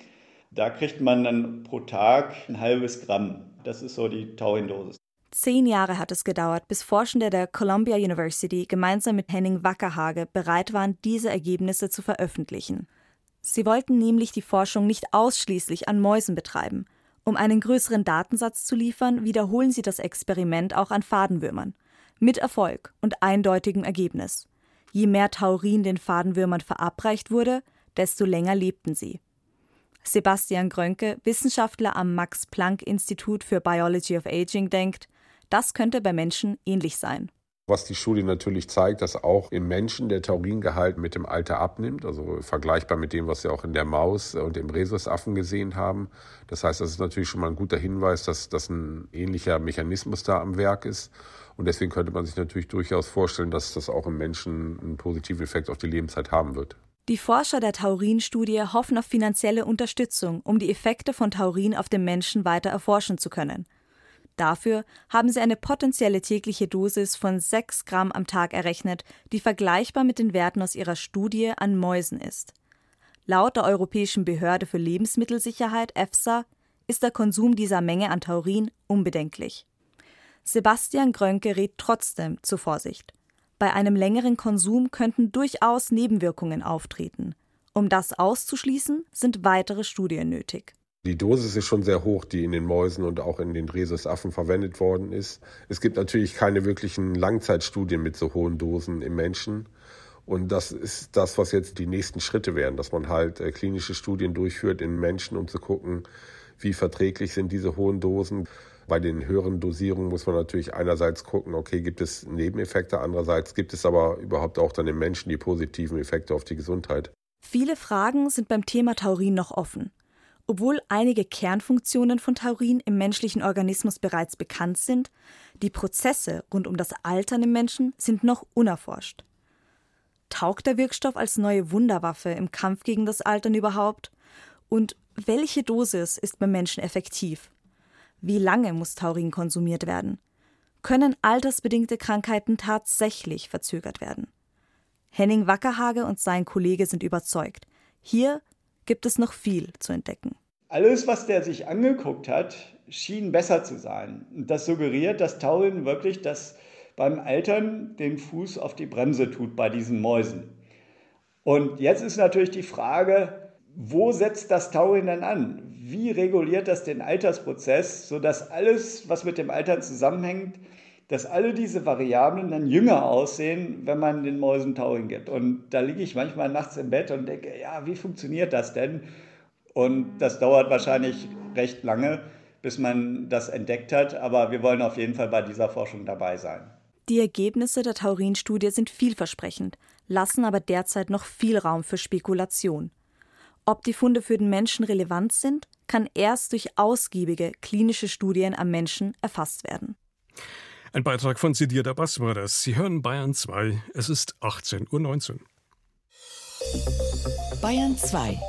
Da 0.51 0.69
kriegt 0.69 1.01
man 1.01 1.23
dann 1.23 1.63
pro 1.63 1.81
Tag 1.81 2.35
ein 2.47 2.59
halbes 2.59 3.05
Gramm. 3.05 3.41
Das 3.63 3.81
ist 3.81 3.95
so 3.95 4.07
die 4.07 4.35
Taurindosis. 4.35 4.95
Zehn 5.31 5.65
Jahre 5.65 5.97
hat 5.97 6.13
es 6.13 6.23
gedauert, 6.23 6.69
bis 6.69 6.81
Forschende 6.81 7.29
der 7.29 7.47
Columbia 7.47 7.97
University 7.97 8.65
gemeinsam 8.65 9.17
mit 9.17 9.33
Henning 9.33 9.65
Wackerhage 9.65 10.27
bereit 10.31 10.71
waren, 10.71 10.97
diese 11.03 11.29
Ergebnisse 11.29 11.89
zu 11.89 12.01
veröffentlichen. 12.01 12.87
Sie 13.41 13.65
wollten 13.65 13.97
nämlich 13.97 14.31
die 14.31 14.41
Forschung 14.41 14.87
nicht 14.87 15.05
ausschließlich 15.11 15.89
an 15.89 15.99
Mäusen 15.99 16.35
betreiben. 16.35 16.85
Um 17.25 17.35
einen 17.35 17.59
größeren 17.59 18.03
Datensatz 18.03 18.65
zu 18.65 18.75
liefern, 18.75 19.23
wiederholen 19.23 19.71
sie 19.71 19.81
das 19.81 19.97
Experiment 19.97 20.75
auch 20.75 20.91
an 20.91 21.01
Fadenwürmern. 21.01 21.73
Mit 22.19 22.37
Erfolg 22.37 22.93
und 23.01 23.21
eindeutigem 23.23 23.83
Ergebnis. 23.83 24.47
Je 24.91 25.07
mehr 25.07 25.31
Taurin 25.31 25.81
den 25.81 25.97
Fadenwürmern 25.97 26.61
verabreicht 26.61 27.31
wurde, 27.31 27.63
desto 27.97 28.25
länger 28.25 28.53
lebten 28.53 28.93
sie. 28.93 29.19
Sebastian 30.03 30.69
Grönke, 30.69 31.17
Wissenschaftler 31.23 31.95
am 31.95 32.13
Max 32.13 32.45
Planck 32.45 32.83
Institut 32.83 33.43
für 33.43 33.59
Biology 33.59 34.17
of 34.17 34.27
Aging, 34.27 34.69
denkt, 34.69 35.09
das 35.49 35.73
könnte 35.73 36.01
bei 36.01 36.13
Menschen 36.13 36.59
ähnlich 36.65 36.97
sein. 36.97 37.31
Was 37.67 37.83
die 37.85 37.95
Studie 37.95 38.21
natürlich 38.21 38.69
zeigt, 38.69 39.01
dass 39.01 39.23
auch 39.23 39.51
im 39.51 39.67
Menschen 39.67 40.07
der 40.07 40.21
Tauringehalt 40.21 40.99
mit 40.99 41.15
dem 41.15 41.25
Alter 41.25 41.57
abnimmt, 41.57 42.05
also 42.05 42.37
vergleichbar 42.41 42.95
mit 42.95 43.11
dem, 43.11 43.25
was 43.25 43.43
wir 43.43 43.51
auch 43.51 43.63
in 43.63 43.73
der 43.73 43.85
Maus 43.85 44.35
und 44.35 44.55
im 44.55 44.69
Rhesusaffen 44.69 45.33
gesehen 45.33 45.75
haben. 45.75 46.09
Das 46.45 46.63
heißt, 46.63 46.79
das 46.79 46.91
ist 46.91 46.99
natürlich 46.99 47.27
schon 47.27 47.41
mal 47.41 47.47
ein 47.47 47.55
guter 47.55 47.79
Hinweis, 47.79 48.21
dass 48.21 48.49
das 48.49 48.69
ein 48.69 49.07
ähnlicher 49.13 49.57
Mechanismus 49.57 50.21
da 50.21 50.41
am 50.41 50.57
Werk 50.57 50.85
ist. 50.85 51.11
Und 51.57 51.65
deswegen 51.65 51.89
könnte 51.89 52.11
man 52.11 52.27
sich 52.27 52.35
natürlich 52.35 52.67
durchaus 52.67 53.07
vorstellen, 53.07 53.49
dass 53.49 53.73
das 53.73 53.89
auch 53.89 54.05
im 54.05 54.19
Menschen 54.19 54.79
einen 54.79 54.97
positiven 54.97 55.41
Effekt 55.41 55.71
auf 55.71 55.79
die 55.79 55.87
Lebenszeit 55.87 56.31
haben 56.31 56.53
wird. 56.53 56.75
Die 57.09 57.17
Forscher 57.17 57.59
der 57.59 57.73
Taurin-Studie 57.73 58.61
hoffen 58.61 58.99
auf 58.99 59.05
finanzielle 59.05 59.65
Unterstützung, 59.65 60.41
um 60.41 60.59
die 60.59 60.69
Effekte 60.69 61.13
von 61.13 61.31
Taurin 61.31 61.75
auf 61.75 61.89
den 61.89 62.03
Menschen 62.03 62.45
weiter 62.45 62.69
erforschen 62.69 63.17
zu 63.17 63.31
können. 63.31 63.65
Dafür 64.35 64.83
haben 65.09 65.29
sie 65.29 65.39
eine 65.39 65.55
potenzielle 65.55 66.21
tägliche 66.21 66.67
Dosis 66.67 67.15
von 67.15 67.39
6 67.39 67.85
Gramm 67.85 68.11
am 68.11 68.27
Tag 68.27 68.53
errechnet, 68.53 69.03
die 69.31 69.39
vergleichbar 69.39 70.03
mit 70.03 70.19
den 70.19 70.33
Werten 70.33 70.61
aus 70.61 70.75
ihrer 70.75 70.95
Studie 70.95 71.53
an 71.55 71.77
Mäusen 71.77 72.19
ist. 72.19 72.53
Laut 73.25 73.55
der 73.55 73.63
Europäischen 73.63 74.25
Behörde 74.25 74.65
für 74.65 74.77
Lebensmittelsicherheit 74.77 75.95
EFSA 75.95 76.45
ist 76.87 77.01
der 77.01 77.11
Konsum 77.11 77.55
dieser 77.55 77.81
Menge 77.81 78.11
an 78.11 78.21
Taurin 78.21 78.69
unbedenklich. 78.87 79.65
Sebastian 80.43 81.11
Grönke 81.11 81.55
rät 81.55 81.73
trotzdem 81.77 82.37
zur 82.43 82.59
Vorsicht. 82.59 83.13
Bei 83.57 83.73
einem 83.73 83.95
längeren 83.95 84.37
Konsum 84.37 84.91
könnten 84.91 85.31
durchaus 85.31 85.91
Nebenwirkungen 85.91 86.61
auftreten. 86.61 87.33
Um 87.73 87.89
das 87.89 88.13
auszuschließen, 88.13 89.05
sind 89.11 89.43
weitere 89.43 89.83
Studien 89.83 90.29
nötig. 90.29 90.73
Die 91.05 91.15
Dosis 91.15 91.55
ist 91.55 91.65
schon 91.65 91.83
sehr 91.83 92.03
hoch, 92.03 92.25
die 92.25 92.43
in 92.43 92.51
den 92.51 92.65
Mäusen 92.65 93.03
und 93.03 93.19
auch 93.19 93.39
in 93.39 93.53
den 93.53 93.69
Rhesusaffen 93.69 94.31
verwendet 94.31 94.79
worden 94.79 95.11
ist. 95.11 95.39
Es 95.69 95.79
gibt 95.79 95.97
natürlich 95.97 96.33
keine 96.33 96.65
wirklichen 96.65 97.13
Langzeitstudien 97.13 98.01
mit 98.01 98.17
so 98.17 98.33
hohen 98.33 98.57
Dosen 98.57 99.03
im 99.03 99.15
Menschen. 99.15 99.67
Und 100.25 100.51
das 100.51 100.71
ist 100.71 101.15
das, 101.15 101.37
was 101.37 101.51
jetzt 101.51 101.77
die 101.77 101.85
nächsten 101.85 102.21
Schritte 102.21 102.55
werden, 102.55 102.75
dass 102.75 102.91
man 102.91 103.07
halt 103.07 103.39
äh, 103.39 103.51
klinische 103.51 103.93
Studien 103.93 104.33
durchführt 104.33 104.81
in 104.81 104.99
Menschen, 104.99 105.37
um 105.37 105.47
zu 105.47 105.59
gucken, 105.59 106.01
wie 106.57 106.73
verträglich 106.73 107.35
sind 107.35 107.51
diese 107.51 107.75
hohen 107.75 107.99
Dosen. 107.99 108.49
Bei 108.87 108.99
den 108.99 109.27
höheren 109.27 109.59
Dosierungen 109.59 110.09
muss 110.09 110.25
man 110.25 110.35
natürlich 110.35 110.73
einerseits 110.73 111.23
gucken, 111.23 111.53
okay, 111.53 111.81
gibt 111.81 112.01
es 112.01 112.25
Nebeneffekte, 112.25 112.99
andererseits 112.99 113.53
gibt 113.53 113.73
es 113.73 113.85
aber 113.85 114.17
überhaupt 114.17 114.57
auch 114.57 114.71
dann 114.71 114.87
im 114.87 114.97
Menschen 114.97 115.29
die 115.29 115.37
positiven 115.37 115.99
Effekte 115.99 116.33
auf 116.33 116.43
die 116.43 116.55
Gesundheit. 116.55 117.11
Viele 117.45 117.75
Fragen 117.75 118.31
sind 118.31 118.47
beim 118.47 118.65
Thema 118.65 118.95
Taurin 118.95 119.35
noch 119.35 119.51
offen. 119.51 119.91
Obwohl 120.47 120.79
einige 120.89 121.25
Kernfunktionen 121.25 122.19
von 122.19 122.35
Taurin 122.35 122.79
im 122.79 122.97
menschlichen 122.97 123.41
Organismus 123.41 123.97
bereits 123.97 124.35
bekannt 124.35 124.77
sind, 124.77 125.09
die 125.61 125.71
Prozesse 125.71 126.43
rund 126.53 126.67
um 126.67 126.77
das 126.77 126.89
Altern 127.03 127.41
im 127.41 127.51
Menschen 127.51 127.93
sind 127.97 128.23
noch 128.23 128.45
unerforscht. 128.53 129.23
Taugt 130.29 130.67
der 130.67 130.77
Wirkstoff 130.77 131.15
als 131.15 131.37
neue 131.37 131.71
Wunderwaffe 131.71 132.29
im 132.29 132.51
Kampf 132.51 132.83
gegen 132.83 133.05
das 133.05 133.21
Altern 133.21 133.55
überhaupt? 133.55 134.11
Und 134.69 134.95
welche 135.15 135.63
Dosis 135.63 136.17
ist 136.17 136.39
beim 136.39 136.51
Menschen 136.51 136.83
effektiv? 136.83 137.49
Wie 138.21 138.37
lange 138.37 138.73
muss 138.73 138.95
Taurin 138.95 139.31
konsumiert 139.31 139.85
werden? 139.85 140.19
Können 140.81 141.15
altersbedingte 141.21 141.97
Krankheiten 141.97 142.57
tatsächlich 142.57 143.49
verzögert 143.49 144.01
werden? 144.01 144.27
Henning 145.09 145.47
Wackerhage 145.47 146.05
und 146.05 146.19
sein 146.19 146.45
Kollege 146.45 146.85
sind 146.85 147.01
überzeugt. 147.01 147.65
Hier 148.01 148.41
gibt 148.85 149.05
es 149.05 149.17
noch 149.17 149.33
viel 149.33 149.69
zu 149.79 149.93
entdecken. 149.93 150.35
Alles, 150.67 151.07
was 151.07 151.27
der 151.27 151.43
sich 151.43 151.67
angeguckt 151.67 152.27
hat, 152.27 152.55
schien 152.89 153.31
besser 153.31 153.63
zu 153.63 153.77
sein. 153.77 154.25
Das 154.31 154.65
suggeriert, 154.65 155.21
dass 155.21 155.39
Taurin 155.39 155.85
wirklich 155.85 156.21
das 156.21 156.55
beim 156.95 157.19
Altern 157.19 157.95
den 157.97 158.17
Fuß 158.17 158.57
auf 158.57 158.75
die 158.75 158.85
Bremse 158.85 159.29
tut 159.29 159.55
bei 159.55 159.69
diesen 159.69 160.01
Mäusen. 160.01 160.55
Und 161.43 161.79
jetzt 161.79 162.01
ist 162.01 162.17
natürlich 162.17 162.51
die 162.51 162.63
Frage, 162.63 163.51
wo 163.75 164.11
setzt 164.11 164.51
das 164.51 164.71
Taurin 164.71 165.07
denn 165.07 165.23
an? 165.23 165.61
Wie 165.77 166.09
reguliert 166.09 166.67
das 166.67 166.83
den 166.83 167.01
Altersprozess, 167.01 168.07
sodass 168.07 168.49
alles, 168.49 169.07
was 169.09 169.23
mit 169.23 169.37
dem 169.37 169.51
Altern 169.51 169.81
zusammenhängt, 169.81 170.57
dass 171.07 171.25
alle 171.25 171.53
diese 171.53 171.85
Variablen 171.85 172.49
dann 172.49 172.67
jünger 172.67 173.05
aussehen, 173.05 173.81
wenn 173.85 173.99
man 173.99 174.23
den 174.23 174.39
Mäusen 174.39 174.73
Taurin 174.73 175.07
gibt. 175.07 175.29
Und 175.29 175.65
da 175.69 175.81
liege 175.81 176.01
ich 176.01 176.15
manchmal 176.15 176.49
nachts 176.49 176.77
im 176.77 176.89
Bett 176.89 177.11
und 177.11 177.27
denke, 177.27 177.51
ja, 177.59 177.85
wie 177.85 177.95
funktioniert 177.95 178.53
das 178.53 178.73
denn? 178.73 179.01
Und 179.73 180.17
das 180.19 180.39
dauert 180.39 180.69
wahrscheinlich 180.69 181.27
recht 181.55 181.83
lange, 181.83 182.21
bis 182.61 182.79
man 182.79 183.29
das 183.29 183.49
entdeckt 183.49 183.91
hat. 183.91 184.15
Aber 184.15 184.51
wir 184.51 184.63
wollen 184.63 184.81
auf 184.81 184.97
jeden 184.97 185.13
Fall 185.13 185.27
bei 185.27 185.43
dieser 185.43 185.69
Forschung 185.69 186.05
dabei 186.05 186.37
sein. 186.37 186.71
Die 187.07 187.19
Ergebnisse 187.19 187.83
der 187.83 187.93
Taurin-Studie 187.93 188.71
sind 188.71 188.89
vielversprechend, 188.89 189.77
lassen 190.07 190.43
aber 190.43 190.59
derzeit 190.59 191.11
noch 191.11 191.23
viel 191.23 191.59
Raum 191.59 191.83
für 191.83 191.97
Spekulation. 191.97 192.89
Ob 193.67 193.83
die 193.83 193.93
Funde 193.93 194.23
für 194.23 194.39
den 194.39 194.49
Menschen 194.49 194.85
relevant 194.85 195.31
sind, 195.31 195.67
kann 195.85 196.09
erst 196.15 196.51
durch 196.51 196.77
ausgiebige 196.77 197.51
klinische 197.61 198.07
Studien 198.07 198.55
am 198.55 198.71
Menschen 198.71 199.15
erfasst 199.21 199.63
werden. 199.65 199.95
Ein 200.95 201.03
Beitrag 201.03 201.39
von 201.39 201.53
Sidir 201.53 201.83
Dabas 201.83 202.21
war 202.21 202.33
das. 202.33 202.63
Sie 202.63 202.77
hören 202.77 203.01
Bayern 203.01 203.33
2. 203.33 203.83
Es 203.93 204.07
ist 204.07 204.35
18.19 204.39 205.33
Uhr. 205.33 205.39
Bayern 207.61 207.97
2. 207.97 208.39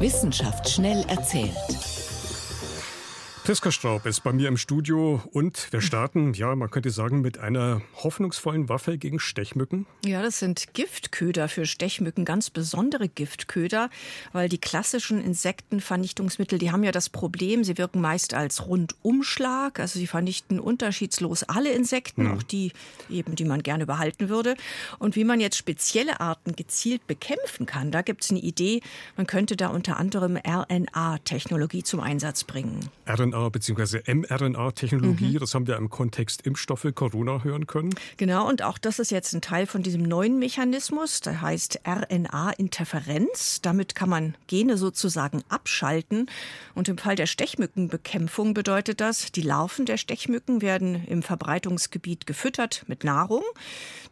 Wissenschaft 0.00 0.68
schnell 0.68 1.04
erzählt. 1.06 1.54
Priska 3.44 3.72
Straub 3.72 4.06
ist 4.06 4.22
bei 4.22 4.32
mir 4.32 4.46
im 4.46 4.56
Studio 4.56 5.20
und 5.32 5.72
wir 5.72 5.80
starten, 5.80 6.32
ja, 6.32 6.54
man 6.54 6.70
könnte 6.70 6.90
sagen, 6.90 7.22
mit 7.22 7.38
einer 7.38 7.82
hoffnungsvollen 7.96 8.68
Waffe 8.68 8.98
gegen 8.98 9.18
Stechmücken. 9.18 9.84
Ja, 10.04 10.22
das 10.22 10.38
sind 10.38 10.74
Giftköder 10.74 11.48
für 11.48 11.66
Stechmücken, 11.66 12.24
ganz 12.24 12.50
besondere 12.50 13.08
Giftköder, 13.08 13.90
weil 14.32 14.48
die 14.48 14.58
klassischen 14.58 15.20
Insektenvernichtungsmittel, 15.20 16.60
die 16.60 16.70
haben 16.70 16.84
ja 16.84 16.92
das 16.92 17.08
Problem, 17.08 17.64
sie 17.64 17.78
wirken 17.78 18.00
meist 18.00 18.32
als 18.32 18.64
Rundumschlag, 18.68 19.80
also 19.80 19.98
sie 19.98 20.06
vernichten 20.06 20.60
unterschiedslos 20.60 21.42
alle 21.42 21.72
Insekten, 21.72 22.26
hm. 22.26 22.36
auch 22.36 22.44
die 22.44 22.70
eben, 23.10 23.34
die 23.34 23.44
man 23.44 23.64
gerne 23.64 23.86
behalten 23.86 24.28
würde. 24.28 24.54
Und 25.00 25.16
wie 25.16 25.24
man 25.24 25.40
jetzt 25.40 25.56
spezielle 25.56 26.20
Arten 26.20 26.54
gezielt 26.54 27.08
bekämpfen 27.08 27.66
kann, 27.66 27.90
da 27.90 28.02
gibt 28.02 28.22
es 28.22 28.30
eine 28.30 28.38
Idee, 28.38 28.82
man 29.16 29.26
könnte 29.26 29.56
da 29.56 29.66
unter 29.66 29.96
anderem 29.96 30.36
RNA-Technologie 30.36 31.82
zum 31.82 31.98
Einsatz 31.98 32.44
bringen. 32.44 32.88
RNA 33.08 33.31
RNA- 33.32 33.50
bzw. 33.50 34.14
mRNA-Technologie. 34.14 35.34
Mhm. 35.34 35.38
Das 35.38 35.54
haben 35.54 35.66
wir 35.66 35.76
im 35.76 35.90
Kontext 35.90 36.42
Impfstoffe 36.46 36.86
Corona 36.94 37.42
hören 37.42 37.66
können. 37.66 37.94
Genau, 38.16 38.48
und 38.48 38.62
auch 38.62 38.78
das 38.78 38.98
ist 38.98 39.10
jetzt 39.10 39.32
ein 39.34 39.40
Teil 39.40 39.66
von 39.66 39.82
diesem 39.82 40.02
neuen 40.02 40.38
Mechanismus, 40.38 41.20
der 41.20 41.40
heißt 41.40 41.80
RNA-Interferenz. 41.86 43.60
Damit 43.62 43.94
kann 43.94 44.08
man 44.08 44.34
Gene 44.46 44.76
sozusagen 44.76 45.42
abschalten. 45.48 46.26
Und 46.74 46.88
im 46.88 46.98
Fall 46.98 47.16
der 47.16 47.26
Stechmückenbekämpfung 47.26 48.54
bedeutet 48.54 49.00
das, 49.00 49.32
die 49.32 49.42
Larven 49.42 49.86
der 49.86 49.96
Stechmücken 49.96 50.62
werden 50.62 51.06
im 51.06 51.22
Verbreitungsgebiet 51.22 52.26
gefüttert 52.26 52.84
mit 52.86 53.04
Nahrung, 53.04 53.42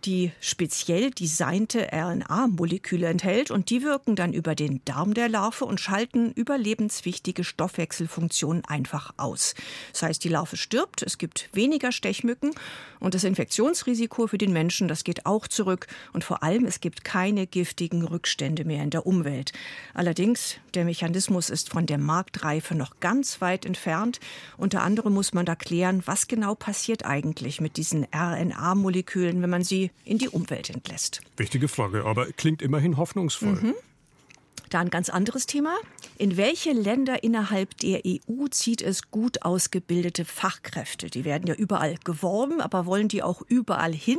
die 0.04 0.32
speziell 0.40 1.10
designte 1.10 1.88
RNA-Moleküle 1.92 3.06
enthält 3.06 3.50
und 3.50 3.70
die 3.70 3.82
wirken 3.82 4.16
dann 4.16 4.32
über 4.32 4.54
den 4.54 4.80
Darm 4.84 5.14
der 5.14 5.28
Larve 5.28 5.64
und 5.64 5.80
schalten 5.80 6.32
überlebenswichtige 6.32 7.44
Stoffwechselfunktionen 7.44 8.64
einfach 8.64 9.09
aus. 9.16 9.54
Das 9.92 10.02
heißt, 10.02 10.24
die 10.24 10.28
Larve 10.28 10.56
stirbt, 10.56 11.02
es 11.02 11.18
gibt 11.18 11.48
weniger 11.52 11.92
Stechmücken 11.92 12.52
und 13.00 13.14
das 13.14 13.24
Infektionsrisiko 13.24 14.26
für 14.26 14.38
den 14.38 14.52
Menschen, 14.52 14.88
das 14.88 15.04
geht 15.04 15.26
auch 15.26 15.48
zurück 15.48 15.86
und 16.12 16.24
vor 16.24 16.42
allem 16.42 16.64
es 16.64 16.80
gibt 16.80 17.04
keine 17.04 17.46
giftigen 17.46 18.04
Rückstände 18.04 18.64
mehr 18.64 18.82
in 18.82 18.90
der 18.90 19.06
Umwelt. 19.06 19.52
Allerdings, 19.94 20.56
der 20.74 20.84
Mechanismus 20.84 21.50
ist 21.50 21.70
von 21.70 21.86
der 21.86 21.98
Marktreife 21.98 22.74
noch 22.74 23.00
ganz 23.00 23.40
weit 23.40 23.64
entfernt. 23.64 24.20
Unter 24.56 24.82
anderem 24.82 25.14
muss 25.14 25.32
man 25.32 25.46
da 25.46 25.54
klären, 25.54 26.02
was 26.06 26.28
genau 26.28 26.54
passiert 26.54 27.04
eigentlich 27.04 27.60
mit 27.60 27.76
diesen 27.76 28.06
RNA-Molekülen, 28.14 29.42
wenn 29.42 29.50
man 29.50 29.64
sie 29.64 29.90
in 30.04 30.18
die 30.18 30.28
Umwelt 30.28 30.70
entlässt. 30.70 31.22
Wichtige 31.36 31.68
Frage, 31.68 32.04
aber 32.04 32.26
klingt 32.32 32.62
immerhin 32.62 32.96
hoffnungsvoll. 32.96 33.52
Mhm. 33.52 33.74
Da 34.70 34.78
ein 34.78 34.90
ganz 34.90 35.08
anderes 35.08 35.46
Thema. 35.46 35.76
In 36.16 36.36
welche 36.36 36.70
Länder 36.70 37.24
innerhalb 37.24 37.76
der 37.78 38.02
EU 38.06 38.46
zieht 38.50 38.82
es 38.82 39.10
gut 39.10 39.42
ausgebildete 39.42 40.24
Fachkräfte? 40.24 41.08
Die 41.08 41.24
werden 41.24 41.48
ja 41.48 41.54
überall 41.54 41.96
geworben, 42.04 42.60
aber 42.60 42.86
wollen 42.86 43.08
die 43.08 43.24
auch 43.24 43.42
überall 43.48 43.92
hin? 43.92 44.18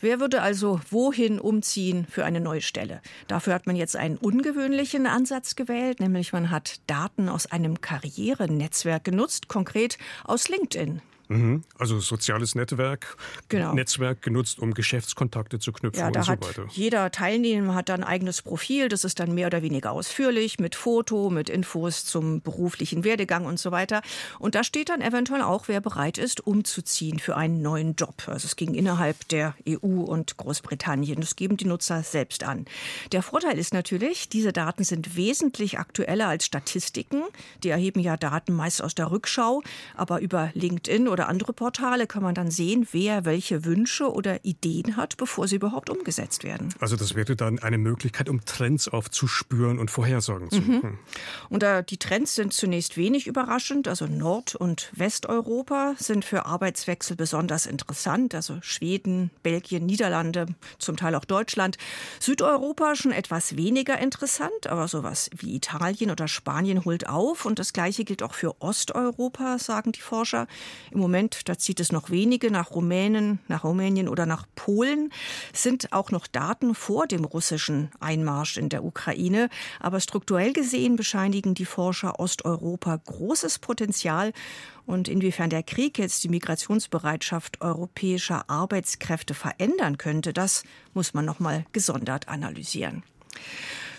Wer 0.00 0.18
würde 0.18 0.42
also 0.42 0.80
wohin 0.90 1.38
umziehen 1.38 2.08
für 2.10 2.24
eine 2.24 2.40
neue 2.40 2.60
Stelle? 2.60 3.02
Dafür 3.28 3.54
hat 3.54 3.68
man 3.68 3.76
jetzt 3.76 3.94
einen 3.94 4.16
ungewöhnlichen 4.16 5.06
Ansatz 5.06 5.54
gewählt, 5.54 6.00
nämlich 6.00 6.32
man 6.32 6.50
hat 6.50 6.80
Daten 6.88 7.28
aus 7.28 7.46
einem 7.46 7.80
Karrierenetzwerk 7.80 9.04
genutzt, 9.04 9.46
konkret 9.46 9.96
aus 10.24 10.48
LinkedIn. 10.48 11.02
Mhm. 11.28 11.64
Also 11.78 12.00
soziales 12.00 12.54
Netzwerk, 12.54 13.16
genau. 13.48 13.72
Netzwerk 13.74 14.22
genutzt, 14.22 14.58
um 14.58 14.74
Geschäftskontakte 14.74 15.58
zu 15.58 15.72
knüpfen 15.72 16.00
ja, 16.00 16.10
da 16.10 16.20
und 16.20 16.26
so 16.26 16.32
hat 16.32 16.46
weiter. 16.46 16.66
Jeder 16.70 17.10
Teilnehmer 17.10 17.74
hat 17.74 17.88
dann 17.88 18.02
ein 18.02 18.08
eigenes 18.08 18.42
Profil, 18.42 18.88
das 18.88 19.04
ist 19.04 19.20
dann 19.20 19.34
mehr 19.34 19.46
oder 19.46 19.62
weniger 19.62 19.92
ausführlich 19.92 20.58
mit 20.58 20.74
Foto, 20.74 21.30
mit 21.30 21.48
Infos 21.48 22.04
zum 22.04 22.40
beruflichen 22.40 23.04
Werdegang 23.04 23.46
und 23.46 23.58
so 23.58 23.70
weiter. 23.70 24.02
Und 24.38 24.54
da 24.54 24.64
steht 24.64 24.88
dann 24.88 25.00
eventuell 25.00 25.42
auch, 25.42 25.68
wer 25.68 25.80
bereit 25.80 26.18
ist, 26.18 26.46
umzuziehen 26.46 27.18
für 27.18 27.36
einen 27.36 27.62
neuen 27.62 27.94
Job. 27.94 28.24
Also 28.26 28.46
es 28.46 28.56
ging 28.56 28.74
innerhalb 28.74 29.28
der 29.28 29.54
EU 29.68 30.02
und 30.02 30.36
Großbritannien. 30.36 31.20
Das 31.20 31.36
geben 31.36 31.56
die 31.56 31.64
Nutzer 31.64 32.02
selbst 32.02 32.44
an. 32.44 32.66
Der 33.12 33.22
Vorteil 33.22 33.58
ist 33.58 33.72
natürlich, 33.72 34.28
diese 34.28 34.52
Daten 34.52 34.84
sind 34.84 35.16
wesentlich 35.16 35.78
aktueller 35.78 36.28
als 36.28 36.44
Statistiken. 36.44 37.22
Die 37.62 37.70
erheben 37.70 38.00
ja 38.00 38.16
Daten 38.16 38.52
meist 38.52 38.82
aus 38.82 38.94
der 38.94 39.10
Rückschau, 39.10 39.62
aber 39.96 40.20
über 40.20 40.50
LinkedIn 40.54 41.08
oder 41.14 41.28
andere 41.28 41.52
Portale 41.52 42.06
kann 42.06 42.22
man 42.22 42.34
dann 42.34 42.50
sehen, 42.50 42.88
wer 42.90 43.24
welche 43.24 43.64
Wünsche 43.64 44.12
oder 44.12 44.44
Ideen 44.44 44.96
hat, 44.96 45.16
bevor 45.16 45.46
sie 45.46 45.56
überhaupt 45.56 45.88
umgesetzt 45.88 46.42
werden. 46.42 46.74
Also 46.80 46.96
das 46.96 47.14
wäre 47.14 47.36
dann 47.36 47.60
eine 47.60 47.78
Möglichkeit, 47.78 48.28
um 48.28 48.44
Trends 48.44 48.88
aufzuspüren 48.88 49.78
und 49.78 49.92
Vorhersagen 49.92 50.50
zu 50.50 50.60
machen. 50.60 50.90
Mhm. 50.90 50.98
Und 51.50 51.62
äh, 51.62 51.84
die 51.84 51.98
Trends 51.98 52.34
sind 52.34 52.52
zunächst 52.52 52.96
wenig 52.96 53.28
überraschend. 53.28 53.86
Also 53.86 54.06
Nord- 54.06 54.56
und 54.56 54.90
Westeuropa 54.92 55.94
sind 55.98 56.24
für 56.24 56.46
Arbeitswechsel 56.46 57.16
besonders 57.16 57.66
interessant. 57.66 58.34
Also 58.34 58.58
Schweden, 58.60 59.30
Belgien, 59.44 59.86
Niederlande, 59.86 60.46
zum 60.78 60.96
Teil 60.96 61.14
auch 61.14 61.24
Deutschland. 61.24 61.78
Südeuropa 62.18 62.96
schon 62.96 63.12
etwas 63.12 63.56
weniger 63.56 64.00
interessant, 64.00 64.66
aber 64.66 64.88
sowas 64.88 65.30
wie 65.36 65.54
Italien 65.54 66.10
oder 66.10 66.26
Spanien 66.26 66.84
holt 66.84 67.08
auf. 67.08 67.46
Und 67.46 67.60
das 67.60 67.72
Gleiche 67.72 68.04
gilt 68.04 68.24
auch 68.24 68.34
für 68.34 68.60
Osteuropa, 68.60 69.60
sagen 69.60 69.92
die 69.92 70.00
Forscher. 70.00 70.48
Im 70.90 71.03
Moment, 71.04 71.50
da 71.50 71.58
zieht 71.58 71.80
es 71.80 71.92
noch 71.92 72.08
wenige 72.08 72.50
nach 72.50 72.70
Rumänen, 72.70 73.38
nach 73.46 73.64
Rumänien 73.64 74.08
oder 74.08 74.24
nach 74.24 74.46
Polen, 74.54 75.12
sind 75.52 75.92
auch 75.92 76.10
noch 76.10 76.26
Daten 76.26 76.74
vor 76.74 77.06
dem 77.06 77.26
russischen 77.26 77.90
Einmarsch 78.00 78.56
in 78.56 78.70
der 78.70 78.84
Ukraine. 78.84 79.50
Aber 79.80 80.00
strukturell 80.00 80.54
gesehen 80.54 80.96
bescheinigen 80.96 81.52
die 81.52 81.66
Forscher 81.66 82.18
Osteuropa 82.18 82.96
großes 82.96 83.58
Potenzial. 83.58 84.32
Und 84.86 85.08
inwiefern 85.08 85.50
der 85.50 85.62
Krieg 85.62 85.98
jetzt 85.98 86.24
die 86.24 86.30
Migrationsbereitschaft 86.30 87.60
europäischer 87.60 88.48
Arbeitskräfte 88.48 89.34
verändern 89.34 89.98
könnte, 89.98 90.32
das 90.32 90.64
muss 90.94 91.12
man 91.12 91.26
noch 91.26 91.38
mal 91.38 91.66
gesondert 91.72 92.28
analysieren. 92.28 93.02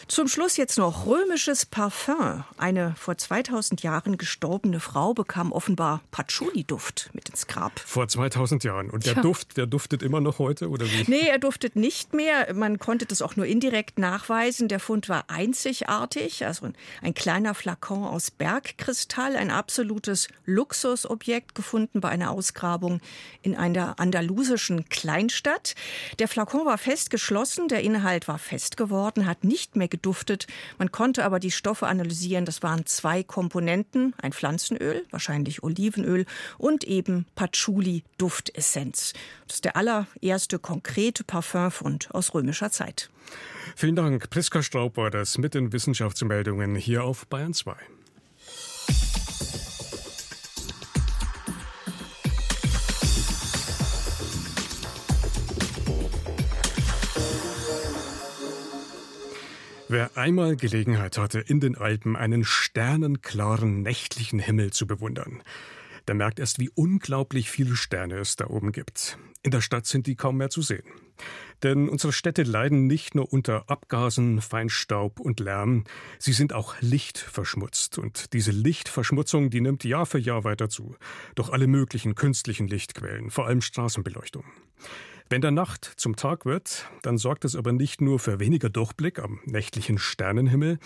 Zum 0.07 0.27
Schluss 0.27 0.55
jetzt 0.55 0.77
noch 0.77 1.07
römisches 1.07 1.65
Parfum. 1.65 2.43
Eine 2.57 2.93
vor 2.95 3.17
2000 3.17 3.81
Jahren 3.81 4.19
gestorbene 4.19 4.79
Frau 4.79 5.15
bekam 5.15 5.51
offenbar 5.51 6.01
Patchouli-Duft 6.11 7.09
mit 7.13 7.27
ins 7.29 7.47
Grab. 7.47 7.79
Vor 7.79 8.07
2000 8.07 8.63
Jahren. 8.63 8.91
Und 8.91 9.07
der 9.07 9.15
ja. 9.15 9.21
Duft, 9.23 9.57
der 9.57 9.65
duftet 9.65 10.03
immer 10.03 10.21
noch 10.21 10.37
heute, 10.37 10.69
oder 10.69 10.85
wie? 10.85 11.05
Nee, 11.07 11.27
er 11.27 11.39
duftet 11.39 11.75
nicht 11.75 12.13
mehr. 12.13 12.53
Man 12.53 12.77
konnte 12.77 13.07
das 13.07 13.23
auch 13.23 13.35
nur 13.35 13.47
indirekt 13.47 13.97
nachweisen. 13.97 14.67
Der 14.67 14.79
Fund 14.79 15.09
war 15.09 15.25
einzigartig. 15.27 16.45
Also 16.45 16.69
ein 17.01 17.13
kleiner 17.15 17.55
Flakon 17.55 18.03
aus 18.03 18.29
Bergkristall, 18.29 19.35
ein 19.35 19.49
absolutes 19.49 20.27
Luxusobjekt 20.45 21.55
gefunden 21.55 21.99
bei 21.99 22.09
einer 22.09 22.29
Ausgrabung 22.29 23.01
in 23.41 23.55
einer 23.55 23.99
andalusischen 23.99 24.87
Kleinstadt. 24.87 25.73
Der 26.19 26.27
Flakon 26.27 26.67
war 26.67 26.77
fest 26.77 27.09
geschlossen, 27.09 27.69
der 27.69 27.81
Inhalt 27.81 28.27
war 28.27 28.37
fest 28.37 28.77
geworden, 28.77 29.25
hat 29.25 29.43
nicht 29.43 29.75
mehr 29.75 29.87
geduftet. 29.95 30.45
Man 30.77 30.91
konnte 30.91 31.23
aber 31.23 31.39
die 31.39 31.51
Stoffe 31.51 31.87
analysieren. 31.87 32.43
Das 32.43 32.61
waren 32.63 32.85
zwei 32.85 33.23
Komponenten, 33.23 34.13
ein 34.21 34.33
Pflanzenöl, 34.33 35.05
wahrscheinlich 35.09 35.63
Olivenöl 35.63 36.25
und 36.57 36.83
eben 36.83 37.25
Patchouli-Duftessenz. 37.35 39.13
Das 39.47 39.55
ist 39.55 39.65
der 39.65 39.77
allererste 39.77 40.59
konkrete 40.59 41.23
Parfümfund 41.23 42.09
aus 42.11 42.33
römischer 42.33 42.71
Zeit. 42.71 43.09
Vielen 43.75 43.95
Dank. 43.95 44.29
Priska 44.29 44.61
Straub 44.61 44.97
war 44.97 45.09
das 45.09 45.37
mit 45.37 45.53
den 45.53 45.71
Wissenschaftsmeldungen 45.71 46.75
hier 46.75 47.03
auf 47.03 47.25
Bayern 47.27 47.53
2. 47.53 47.75
Wer 59.95 60.17
einmal 60.17 60.57
Gelegenheit 60.57 61.17
hatte, 61.17 61.39
in 61.39 61.61
den 61.61 61.77
Alpen 61.77 62.17
einen 62.17 62.43
sternenklaren 62.43 63.81
nächtlichen 63.81 64.39
Himmel 64.39 64.73
zu 64.73 64.87
bewundern, 64.87 65.41
der 66.09 66.15
merkt 66.15 66.37
erst, 66.37 66.59
wie 66.59 66.69
unglaublich 66.69 67.49
viele 67.49 67.77
Sterne 67.77 68.17
es 68.17 68.35
da 68.35 68.47
oben 68.47 68.73
gibt. 68.73 69.17
In 69.41 69.51
der 69.51 69.61
Stadt 69.61 69.85
sind 69.85 70.05
die 70.07 70.15
kaum 70.15 70.35
mehr 70.35 70.49
zu 70.49 70.61
sehen. 70.61 70.83
Denn 71.63 71.87
unsere 71.87 72.11
Städte 72.11 72.43
leiden 72.43 72.87
nicht 72.87 73.15
nur 73.15 73.31
unter 73.31 73.69
Abgasen, 73.69 74.41
Feinstaub 74.41 75.21
und 75.21 75.39
Lärm, 75.39 75.85
sie 76.19 76.33
sind 76.33 76.51
auch 76.51 76.75
lichtverschmutzt. 76.81 77.97
Und 77.97 78.33
diese 78.33 78.51
Lichtverschmutzung, 78.51 79.49
die 79.49 79.61
nimmt 79.61 79.85
Jahr 79.85 80.05
für 80.05 80.19
Jahr 80.19 80.43
weiter 80.43 80.67
zu. 80.67 80.97
Durch 81.35 81.51
alle 81.51 81.67
möglichen 81.67 82.15
künstlichen 82.15 82.67
Lichtquellen, 82.67 83.31
vor 83.31 83.47
allem 83.47 83.61
Straßenbeleuchtung. 83.61 84.43
Wenn 85.27 85.41
der 85.41 85.51
Nacht 85.51 85.85
zum 85.97 86.15
Tag 86.15 86.45
wird, 86.45 86.85
dann 87.01 87.17
sorgt 87.17 87.45
es 87.45 87.55
aber 87.55 87.71
nicht 87.71 87.99
nur 87.99 88.19
für 88.19 88.39
weniger 88.39 88.69
Durchblick 88.69 89.17
am 89.17 89.39
nächtlichen 89.45 89.97
Sternenhimmel. 89.97 90.77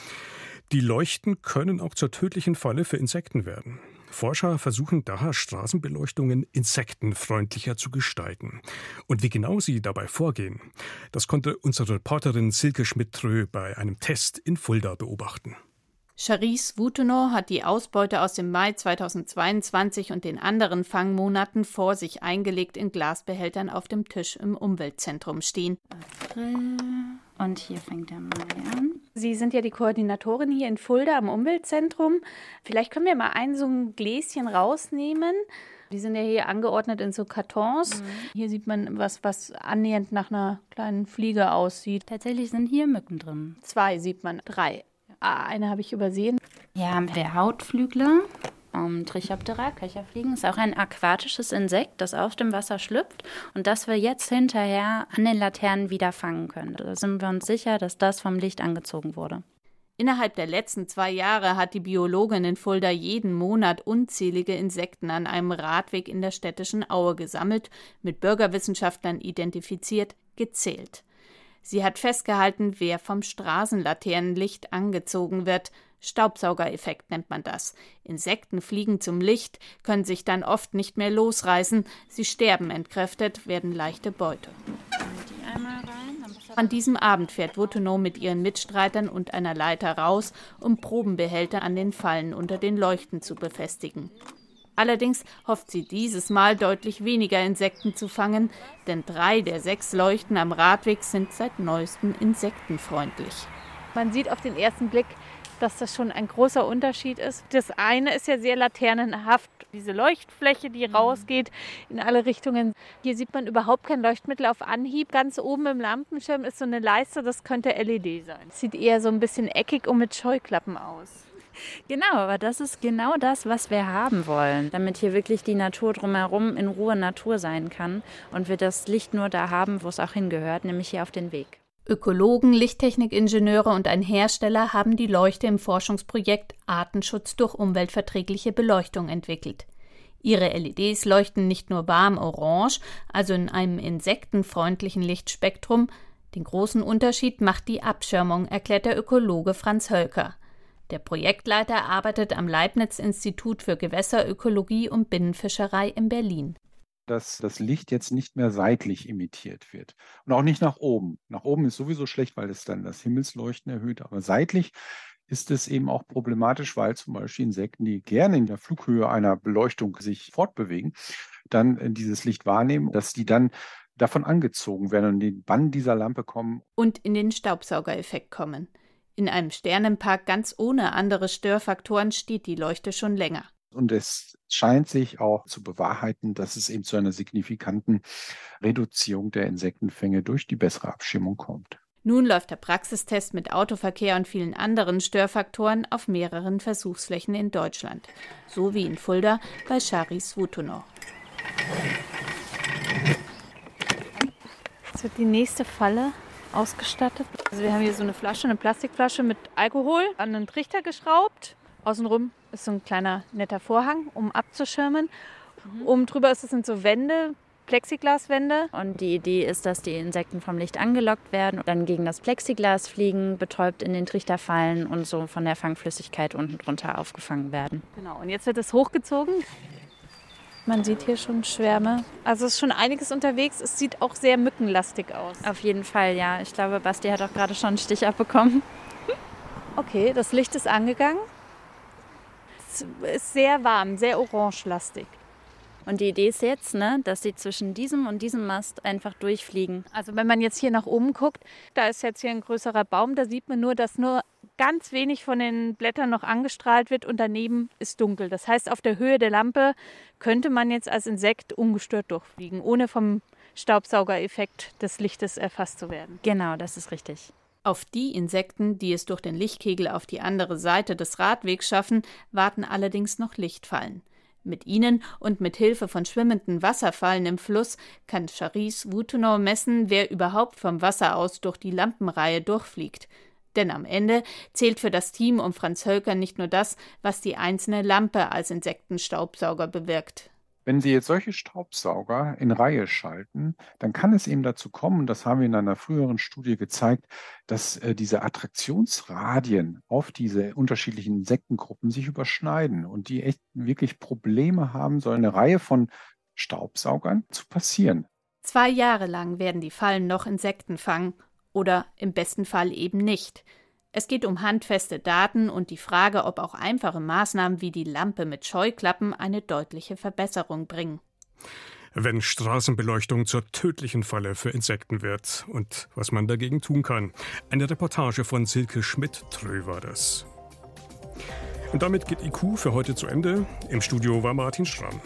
Die 0.72 0.80
Leuchten 0.80 1.42
können 1.42 1.82
auch 1.82 1.94
zur 1.94 2.12
tödlichen 2.12 2.56
Falle 2.56 2.86
für 2.86 2.96
Insekten 2.96 3.46
werden. 3.46 3.80
Forscher 4.12 4.58
versuchen 4.58 5.04
daher 5.04 5.34
Straßenbeleuchtungen 5.34 6.46
insektenfreundlicher 6.52 7.76
zu 7.76 7.92
gestalten. 7.92 8.62
Und 9.08 9.24
wie 9.24 9.30
genau 9.30 9.60
sie 9.60 9.82
dabei 9.82 10.08
vorgehen, 10.08 10.62
das 11.12 11.28
konnte 11.28 11.58
unsere 11.58 11.96
Reporterin 11.96 12.52
Silke 12.52 12.86
Schmidt-Trö 12.86 13.46
bei 13.46 13.78
einem 13.78 14.00
Test 14.00 14.38
in 14.38 14.56
Fulda 14.56 14.96
beobachten. 14.96 15.58
Charisse 16.22 16.74
Woutenot 16.76 17.32
hat 17.32 17.50
die 17.50 17.64
Ausbeute 17.64 18.20
aus 18.20 18.34
dem 18.34 18.52
Mai 18.52 18.74
2022 18.74 20.12
und 20.12 20.26
den 20.26 20.38
anderen 20.38 20.84
Fangmonaten 20.84 21.64
vor 21.64 21.96
sich 21.96 22.24
eingelegt 22.24 22.76
in 22.76 22.92
Glasbehältern 22.92 23.70
auf 23.70 23.88
dem 23.88 24.04
Tisch 24.04 24.36
im 24.36 24.58
Umweltzentrum 24.58 25.40
stehen. 25.40 25.78
April. 25.90 26.76
Und 27.38 27.60
hier 27.60 27.78
fängt 27.78 28.10
der 28.10 28.20
Mai 28.20 28.76
an. 28.76 29.00
Sie 29.14 29.34
sind 29.34 29.54
ja 29.54 29.62
die 29.62 29.70
Koordinatorin 29.70 30.52
hier 30.52 30.68
in 30.68 30.78
Fulda 30.78 31.18
am 31.18 31.30
Umweltzentrum. 31.30 32.20
Vielleicht 32.64 32.92
können 32.92 33.06
wir 33.06 33.16
mal 33.16 33.30
ein 33.30 33.56
so 33.56 33.66
ein 33.66 33.96
Gläschen 33.96 34.50
rausnehmen. 34.50 35.34
Die 35.94 36.00
sind 36.00 36.16
ja 36.16 36.22
hier 36.22 36.50
angeordnet 36.50 37.00
in 37.00 37.14
so 37.14 37.24
Kartons. 37.24 38.02
Mhm. 38.02 38.06
Hier 38.34 38.50
sieht 38.50 38.68
man 38.68 38.98
was, 38.98 39.24
was 39.24 39.54
annähernd 39.54 40.12
nach 40.12 40.32
einer 40.32 40.60
kleinen 40.70 41.06
Fliege 41.06 41.54
aussieht. 41.54 42.08
Tatsächlich 42.08 42.50
sind 42.50 42.68
hier 42.68 42.88
Mücken 42.88 43.20
drin. 43.20 43.56
Zwei 43.62 44.00
sieht 44.00 44.26
man, 44.26 44.42
drei. 44.44 44.84
Ah, 45.20 45.44
eine 45.44 45.70
habe 45.70 45.82
ich 45.82 45.92
übersehen. 45.92 46.38
Hier 46.76 46.94
haben 46.94 47.14
wir 47.14 47.34
Hautflügler. 47.34 48.22
Um, 48.72 49.06
Trichoptera, 49.06 49.72
Köcherfliegen, 49.72 50.34
ist 50.34 50.46
auch 50.46 50.58
ein 50.58 50.78
aquatisches 50.78 51.52
Insekt, 51.52 52.00
das 52.02 52.14
aus 52.14 52.36
dem 52.36 52.54
Wasser 52.54 52.78
schlüpft 52.78 53.24
und 53.56 53.66
das 53.66 53.88
wir 53.88 53.98
jetzt 53.98 54.30
hinterher 54.30 55.08
an 55.10 55.26
den 55.26 55.38
Laternen 55.40 55.90
wieder 55.90 56.12
fangen 56.12 56.48
können. 56.50 56.76
Da 56.76 56.96
sind 56.96 57.20
wir 57.20 57.30
uns 57.30 57.48
sicher, 57.48 57.80
dass 57.80 57.98
das 57.98 58.22
vom 58.22 58.36
Licht 58.36 58.62
angezogen 58.62 59.16
wurde. 59.16 59.42
Innerhalb 59.98 60.36
der 60.36 60.48
letzten 60.48 60.88
zwei 60.88 61.10
Jahre 61.10 61.58
hat 61.58 61.74
die 61.74 61.82
Biologin 61.82 62.46
in 62.46 62.56
Fulda 62.56 62.90
jeden 62.90 63.34
Monat 63.34 63.82
unzählige 63.82 64.56
Insekten 64.56 65.10
an 65.10 65.28
einem 65.28 65.52
Radweg 65.52 66.08
in 66.08 66.22
der 66.22 66.32
städtischen 66.32 66.90
Aue 66.90 67.16
gesammelt, 67.16 67.70
mit 68.02 68.22
Bürgerwissenschaftlern 68.22 69.20
identifiziert, 69.20 70.16
gezählt. 70.38 71.04
Sie 71.62 71.84
hat 71.84 72.00
festgehalten, 72.00 72.76
wer 72.80 73.00
vom 73.00 73.22
Straßenlaternenlicht 73.22 74.74
angezogen 74.74 75.46
wird. 75.46 75.72
Staubsaugereffekt 76.02 77.12
nennt 77.12 77.30
man 77.30 77.44
das. 77.44 77.76
Insekten 78.04 78.62
fliegen 78.62 79.02
zum 79.02 79.20
Licht, 79.20 79.60
können 79.84 80.06
sich 80.06 80.24
dann 80.24 80.44
oft 80.44 80.74
nicht 80.74 80.98
mehr 80.98 81.10
losreißen. 81.10 81.86
Sie 82.08 82.26
sterben 82.26 82.72
entkräftet, 82.72 83.48
werden 83.48 83.74
leichte 83.74 84.12
Beute. 84.12 84.50
An 86.56 86.70
diesem 86.70 86.98
Abend 86.98 87.32
fährt 87.32 87.58
Wutenow 87.58 88.00
mit 88.00 88.18
ihren 88.18 88.42
Mitstreitern 88.42 89.08
und 89.10 89.34
einer 89.34 89.54
Leiter 89.54 89.98
raus, 89.98 90.34
um 90.60 90.78
Probenbehälter 90.78 91.62
an 91.62 91.76
den 91.76 91.92
Fallen 91.94 92.34
unter 92.34 92.58
den 92.58 92.78
Leuchten 92.78 93.22
zu 93.22 93.36
befestigen. 93.36 94.10
Allerdings 94.80 95.26
hofft 95.46 95.70
sie 95.70 95.82
dieses 95.82 96.30
Mal 96.30 96.56
deutlich 96.56 97.04
weniger 97.04 97.44
Insekten 97.44 97.98
zu 97.98 98.08
fangen, 98.08 98.50
denn 98.88 99.04
drei 99.06 99.42
der 99.42 99.60
sechs 99.60 99.92
Leuchten 99.92 100.38
am 100.38 100.54
Radweg 100.54 101.04
sind 101.04 101.34
seit 101.34 101.60
neuestem 101.60 102.16
insektenfreundlich. 102.22 103.34
Man 103.94 104.14
sieht 104.14 104.32
auf 104.32 104.40
den 104.40 104.56
ersten 104.56 104.88
Blick, 104.88 105.06
dass 105.60 105.76
das 105.80 105.94
schon 105.94 106.14
ein 106.14 106.30
großer 106.30 106.66
Unterschied 106.66 107.20
ist. 107.20 107.44
Das 107.52 107.72
eine 107.72 108.16
ist 108.16 108.30
ja 108.30 108.38
sehr 108.38 108.56
laternenhaft, 108.56 109.50
diese 109.74 109.92
Leuchtfläche, 109.92 110.70
die 110.70 110.88
mhm. 110.88 110.96
rausgeht 110.96 111.52
in 111.90 112.00
alle 112.00 112.26
Richtungen. 112.26 112.72
Hier 113.04 113.18
sieht 113.18 113.34
man 113.34 113.48
überhaupt 113.48 113.84
kein 113.84 114.02
Leuchtmittel 114.02 114.46
auf 114.46 114.62
Anhieb. 114.62 115.12
Ganz 115.12 115.40
oben 115.40 115.66
im 115.66 115.82
Lampenschirm 115.82 116.46
ist 116.46 116.58
so 116.58 116.64
eine 116.64 116.80
Leiste, 116.80 117.22
das 117.22 117.44
könnte 117.44 117.72
LED 117.72 118.26
sein. 118.26 118.48
Sieht 118.50 118.76
eher 118.76 119.02
so 119.02 119.10
ein 119.10 119.20
bisschen 119.20 119.50
eckig 119.50 119.90
und 119.90 119.98
mit 119.98 120.16
Scheuklappen 120.16 120.78
aus. 120.78 121.29
Genau, 121.88 122.14
aber 122.14 122.38
das 122.38 122.60
ist 122.60 122.82
genau 122.82 123.16
das, 123.20 123.46
was 123.46 123.70
wir 123.70 123.88
haben 123.88 124.28
wollen, 124.28 124.70
damit 124.72 124.98
hier 124.98 125.14
wirklich 125.14 125.44
die 125.44 125.56
Natur 125.56 125.94
drumherum 125.94 126.58
in 126.58 126.68
Ruhe 126.68 126.96
Natur 126.96 127.40
sein 127.40 127.70
kann 127.70 128.04
und 128.32 128.50
wir 128.50 128.58
das 128.58 128.88
Licht 128.88 129.14
nur 129.14 129.30
da 129.30 129.50
haben, 129.50 129.84
wo 129.84 129.88
es 129.90 130.00
auch 130.00 130.14
hingehört, 130.14 130.66
nämlich 130.66 130.90
hier 130.90 131.04
auf 131.04 131.12
den 131.12 131.32
Weg. 131.32 131.60
Ökologen, 131.88 132.54
Lichttechnikingenieure 132.54 133.70
und 133.70 133.88
ein 133.88 134.04
Hersteller 134.04 134.74
haben 134.74 134.96
die 134.96 135.08
Leuchte 135.08 135.48
im 135.48 135.58
Forschungsprojekt 135.58 136.54
Artenschutz 136.68 137.36
durch 137.36 137.56
umweltverträgliche 137.56 138.52
Beleuchtung 138.52 139.10
entwickelt. 139.10 139.66
Ihre 140.22 140.50
LEDs 140.50 141.06
leuchten 141.06 141.48
nicht 141.48 141.70
nur 141.70 141.88
warm 141.88 142.18
orange, 142.18 142.80
also 143.12 143.34
in 143.34 143.50
einem 143.50 143.80
insektenfreundlichen 143.80 145.02
Lichtspektrum, 145.02 145.88
den 146.36 146.44
großen 146.44 146.84
Unterschied 146.84 147.42
macht 147.42 147.68
die 147.68 147.82
Abschirmung, 147.82 148.46
erklärt 148.46 148.86
der 148.86 148.98
Ökologe 148.98 149.56
Franz 149.56 149.90
Hölker. 149.90 150.36
Der 150.92 151.00
Projektleiter 151.00 151.86
arbeitet 151.86 152.36
am 152.36 152.48
Leibniz-Institut 152.48 153.62
für 153.62 153.78
Gewässerökologie 153.78 154.90
und 154.90 155.12
Binnenfischerei 155.12 155.90
in 155.90 156.10
Berlin. 156.10 156.58
Dass 157.06 157.38
das 157.38 157.60
Licht 157.60 157.92
jetzt 157.92 158.12
nicht 158.12 158.36
mehr 158.36 158.50
seitlich 158.50 159.08
emittiert 159.08 159.72
wird 159.72 159.96
und 160.26 160.34
auch 160.34 160.42
nicht 160.42 160.62
nach 160.62 160.78
oben. 160.78 161.20
Nach 161.28 161.44
oben 161.44 161.66
ist 161.66 161.76
sowieso 161.76 162.08
schlecht, 162.08 162.38
weil 162.38 162.50
es 162.50 162.66
dann 162.66 162.84
das 162.84 163.02
Himmelsleuchten 163.02 163.72
erhöht, 163.72 164.02
aber 164.02 164.22
seitlich 164.22 164.72
ist 165.28 165.52
es 165.52 165.68
eben 165.68 165.90
auch 165.90 166.08
problematisch, 166.08 166.76
weil 166.76 166.96
zum 166.96 167.14
Beispiel 167.14 167.46
Insekten, 167.46 167.86
die 167.86 168.02
gerne 168.02 168.38
in 168.38 168.48
der 168.48 168.58
Flughöhe 168.58 169.08
einer 169.08 169.36
Beleuchtung 169.36 169.96
sich 170.00 170.32
fortbewegen, 170.34 170.94
dann 171.50 171.78
äh, 171.78 171.92
dieses 171.92 172.26
Licht 172.26 172.48
wahrnehmen, 172.48 172.92
dass 172.92 173.14
die 173.14 173.26
dann 173.26 173.52
davon 173.96 174.24
angezogen 174.24 174.92
werden 174.92 175.06
und 175.06 175.14
in 175.16 175.20
den 175.20 175.44
Bann 175.44 175.70
dieser 175.70 175.94
Lampe 175.94 176.24
kommen. 176.24 176.64
Und 176.74 176.98
in 177.00 177.14
den 177.14 177.32
Staubsaugereffekt 177.32 178.32
kommen. 178.32 178.70
In 179.20 179.28
einem 179.28 179.52
Sternenpark 179.52 180.26
ganz 180.26 180.56
ohne 180.58 180.94
andere 180.94 181.28
Störfaktoren 181.28 182.14
steht 182.14 182.46
die 182.46 182.56
Leuchte 182.56 182.94
schon 182.94 183.18
länger. 183.18 183.44
Und 183.74 183.92
es 183.92 184.38
scheint 184.48 184.88
sich 184.88 185.20
auch 185.20 185.44
zu 185.44 185.62
bewahrheiten, 185.62 186.36
dass 186.36 186.56
es 186.56 186.70
eben 186.70 186.86
zu 186.86 186.96
einer 186.96 187.12
signifikanten 187.12 188.02
Reduzierung 188.64 189.30
der 189.32 189.48
Insektenfänge 189.48 190.24
durch 190.24 190.48
die 190.48 190.56
bessere 190.56 190.94
Abschirmung 190.94 191.36
kommt. 191.36 191.82
Nun 192.04 192.26
läuft 192.26 192.52
der 192.52 192.56
Praxistest 192.56 193.34
mit 193.34 193.52
Autoverkehr 193.52 194.16
und 194.16 194.26
vielen 194.26 194.54
anderen 194.54 195.02
Störfaktoren 195.02 195.86
auf 195.90 196.08
mehreren 196.08 196.62
Versuchsflächen 196.62 197.36
in 197.36 197.52
Deutschland, 197.52 198.08
so 198.48 198.74
wie 198.74 198.86
in 198.86 198.98
Fulda 198.98 199.42
bei 199.68 199.82
Charis 199.82 200.38
Wutunor. 200.38 200.86
Jetzt 204.94 205.04
wird 205.04 205.18
die 205.18 205.26
nächste 205.26 205.66
Falle 205.66 206.14
ausgestattet. 206.54 207.28
Also 207.52 207.64
wir 207.64 207.74
haben 207.74 207.82
hier 207.82 207.94
so 207.94 208.04
eine 208.04 208.14
Flasche, 208.14 208.48
eine 208.48 208.56
Plastikflasche 208.56 209.24
mit 209.24 209.38
Alkohol 209.56 210.04
an 210.18 210.36
einen 210.36 210.48
Trichter 210.48 210.82
geschraubt. 210.82 211.56
Außenrum 211.84 212.32
ist 212.52 212.66
so 212.66 212.72
ein 212.72 212.84
kleiner 212.84 213.24
netter 213.32 213.60
Vorhang, 213.60 214.08
um 214.14 214.32
abzuschirmen. 214.32 215.10
Mhm. 215.64 215.88
Oben 215.88 216.06
drüber 216.06 216.32
ist 216.32 216.44
es 216.44 216.50
sind 216.50 216.66
so 216.66 216.84
Wände, 216.84 217.36
Plexiglaswände. 217.70 218.68
Und 218.72 219.00
die 219.00 219.14
Idee 219.16 219.46
ist, 219.46 219.66
dass 219.66 219.82
die 219.82 219.96
Insekten 219.96 220.42
vom 220.42 220.58
Licht 220.58 220.80
angelockt 220.80 221.32
werden, 221.32 221.62
dann 221.66 221.86
gegen 221.86 222.04
das 222.04 222.20
Plexiglas 222.20 222.88
fliegen, 222.88 223.38
betäubt 223.38 223.84
in 223.84 223.94
den 223.94 224.06
Trichter 224.08 224.38
fallen 224.38 224.88
und 224.88 225.06
so 225.06 225.28
von 225.28 225.46
der 225.46 225.56
Fangflüssigkeit 225.56 226.34
unten 226.34 226.58
drunter 226.58 226.98
aufgefangen 226.98 227.52
werden. 227.52 227.84
Genau, 227.96 228.20
und 228.20 228.30
jetzt 228.30 228.48
wird 228.48 228.58
es 228.58 228.74
hochgezogen. 228.74 229.36
Man 230.70 230.84
sieht 230.84 231.02
hier 231.02 231.18
schon 231.18 231.44
Schwärme. 231.44 232.06
Also 232.24 232.46
es 232.46 232.54
ist 232.54 232.60
schon 232.60 232.72
einiges 232.72 233.12
unterwegs. 233.12 233.60
Es 233.60 233.80
sieht 233.80 234.04
auch 234.04 234.14
sehr 234.14 234.38
mückenlastig 234.38 235.16
aus. 235.16 235.36
Auf 235.44 235.62
jeden 235.62 235.84
Fall, 235.84 236.16
ja. 236.16 236.42
Ich 236.42 236.54
glaube, 236.54 236.80
Basti 236.80 237.10
hat 237.10 237.24
auch 237.24 237.34
gerade 237.34 237.56
schon 237.56 237.70
einen 237.70 237.78
Stich 237.80 238.06
abbekommen. 238.06 238.62
Okay, 239.78 240.14
das 240.14 240.32
Licht 240.32 240.54
ist 240.54 240.68
angegangen. 240.68 241.18
Es 242.68 242.86
ist 243.16 243.34
sehr 243.34 243.64
warm, 243.64 243.98
sehr 243.98 244.20
orangelastig. 244.20 245.08
Und 245.88 246.02
die 246.02 246.10
Idee 246.10 246.28
ist 246.28 246.44
jetzt, 246.44 246.76
ne, 246.76 247.00
dass 247.04 247.24
sie 247.24 247.34
zwischen 247.34 247.74
diesem 247.74 248.06
und 248.06 248.22
diesem 248.22 248.46
Mast 248.46 248.86
einfach 248.86 249.16
durchfliegen. 249.16 249.86
Also 249.92 250.16
wenn 250.16 250.28
man 250.28 250.40
jetzt 250.40 250.60
hier 250.60 250.70
nach 250.70 250.86
oben 250.86 251.14
guckt, 251.14 251.44
da 251.74 251.88
ist 251.88 252.04
jetzt 252.04 252.22
hier 252.22 252.30
ein 252.30 252.42
größerer 252.42 252.86
Baum, 252.86 253.16
da 253.16 253.26
sieht 253.26 253.50
man 253.50 253.60
nur, 253.60 253.74
dass 253.74 253.98
nur 253.98 254.22
ganz 254.60 254.92
wenig 254.92 255.24
von 255.24 255.40
den 255.40 255.76
Blättern 255.76 256.10
noch 256.10 256.22
angestrahlt 256.22 256.92
wird 256.92 257.06
und 257.06 257.18
daneben 257.18 257.70
ist 257.80 258.02
dunkel. 258.02 258.28
Das 258.28 258.46
heißt, 258.46 258.70
auf 258.70 258.82
der 258.82 259.00
Höhe 259.00 259.18
der 259.18 259.30
Lampe 259.30 259.74
könnte 260.20 260.50
man 260.50 260.70
jetzt 260.70 260.90
als 260.90 261.08
Insekt 261.08 261.54
ungestört 261.54 262.12
durchfliegen, 262.12 262.60
ohne 262.60 262.90
vom 262.90 263.22
Staubsaugereffekt 263.56 264.74
des 264.82 265.00
Lichtes 265.00 265.38
erfasst 265.38 265.80
zu 265.80 265.90
werden. 265.90 266.20
Genau, 266.24 266.58
das 266.58 266.76
ist 266.76 266.92
richtig. 266.92 267.32
Auf 267.64 267.86
die 267.86 268.14
Insekten, 268.14 268.78
die 268.78 268.92
es 268.92 269.06
durch 269.06 269.22
den 269.22 269.36
Lichtkegel 269.36 269.88
auf 269.88 270.06
die 270.06 270.20
andere 270.20 270.58
Seite 270.58 270.98
des 270.98 271.20
Radwegs 271.20 271.70
schaffen, 271.70 272.02
warten 272.34 272.66
allerdings 272.66 273.18
noch 273.18 273.38
Lichtfallen. 273.38 274.02
Mit 274.44 274.66
ihnen 274.66 275.04
und 275.20 275.40
mit 275.40 275.56
Hilfe 275.56 275.88
von 275.88 276.04
schwimmenden 276.04 276.62
Wasserfallen 276.62 277.26
im 277.26 277.38
Fluss 277.38 277.78
kann 278.08 278.28
Charisse 278.28 278.92
Wutenau 278.92 279.38
messen, 279.38 279.90
wer 279.90 280.12
überhaupt 280.12 280.60
vom 280.60 280.82
Wasser 280.82 281.16
aus 281.16 281.40
durch 281.40 281.58
die 281.58 281.72
Lampenreihe 281.72 282.42
durchfliegt. 282.42 283.08
Denn 283.60 283.72
am 283.72 283.84
Ende 283.84 284.24
zählt 284.54 284.80
für 284.80 284.90
das 284.90 285.12
Team 285.12 285.42
um 285.42 285.52
Franz 285.52 285.86
Hölker 285.86 286.16
nicht 286.16 286.38
nur 286.38 286.48
das, 286.48 286.78
was 287.02 287.20
die 287.20 287.36
einzelne 287.36 287.82
Lampe 287.82 288.32
als 288.32 288.52
Insektenstaubsauger 288.52 289.68
bewirkt. 289.68 290.30
Wenn 290.64 290.80
Sie 290.80 290.94
jetzt 290.94 291.08
solche 291.08 291.34
Staubsauger 291.34 292.38
in 292.40 292.52
Reihe 292.52 292.88
schalten, 292.88 293.58
dann 293.78 293.92
kann 293.92 294.14
es 294.14 294.28
eben 294.28 294.44
dazu 294.44 294.70
kommen, 294.70 295.08
das 295.08 295.26
haben 295.26 295.42
wir 295.42 295.48
in 295.48 295.56
einer 295.56 295.76
früheren 295.76 296.20
Studie 296.20 296.56
gezeigt, 296.56 297.06
dass 297.48 297.76
äh, 297.76 297.96
diese 297.96 298.22
Attraktionsradien 298.22 299.82
auf 299.90 300.14
diese 300.14 300.56
unterschiedlichen 300.56 301.18
Insektengruppen 301.18 301.92
sich 301.92 302.08
überschneiden 302.08 302.86
und 302.86 303.10
die 303.10 303.24
echt 303.24 303.42
wirklich 303.54 304.00
Probleme 304.00 304.72
haben, 304.72 305.02
so 305.02 305.10
eine 305.10 305.34
Reihe 305.34 305.60
von 305.60 305.90
Staubsaugern 306.34 307.26
zu 307.30 307.46
passieren. 307.50 308.06
Zwei 308.42 308.70
Jahre 308.70 309.08
lang 309.08 309.38
werden 309.38 309.60
die 309.60 309.72
Fallen 309.72 310.08
noch 310.08 310.28
Insekten 310.28 310.78
fangen 310.78 311.14
oder 311.60 311.86
im 311.98 312.14
besten 312.14 312.46
Fall 312.46 312.72
eben 312.72 313.00
nicht. 313.00 313.44
Es 313.92 314.08
geht 314.08 314.24
um 314.24 314.42
handfeste 314.42 315.00
Daten 315.00 315.50
und 315.50 315.72
die 315.72 315.78
Frage, 315.78 316.24
ob 316.24 316.40
auch 316.40 316.54
einfache 316.54 317.02
Maßnahmen 317.02 317.60
wie 317.60 317.72
die 317.72 317.84
Lampe 317.84 318.26
mit 318.26 318.46
Scheuklappen 318.46 319.14
eine 319.14 319.42
deutliche 319.42 319.98
Verbesserung 319.98 320.68
bringen. 320.68 321.02
Wenn 321.94 322.22
Straßenbeleuchtung 322.22 323.26
zur 323.26 323.46
tödlichen 323.52 324.04
Falle 324.04 324.36
für 324.36 324.52
Insekten 324.52 325.02
wird 325.02 325.46
und 325.50 325.90
was 325.96 326.12
man 326.12 326.28
dagegen 326.28 326.62
tun 326.62 326.82
kann. 326.82 327.12
Eine 327.50 327.70
Reportage 327.70 328.24
von 328.24 328.46
Silke 328.46 328.82
Schmidt-Trö 328.82 329.66
war 329.66 329.82
das. 329.82 330.26
Und 331.74 331.82
damit 331.82 332.08
geht 332.08 332.24
IQ 332.24 332.58
für 332.58 332.74
heute 332.74 332.96
zu 332.96 333.08
Ende. 333.08 333.46
Im 333.70 333.82
Studio 333.82 334.24
war 334.24 334.34
Martin 334.34 334.66
Schramm. 334.66 335.02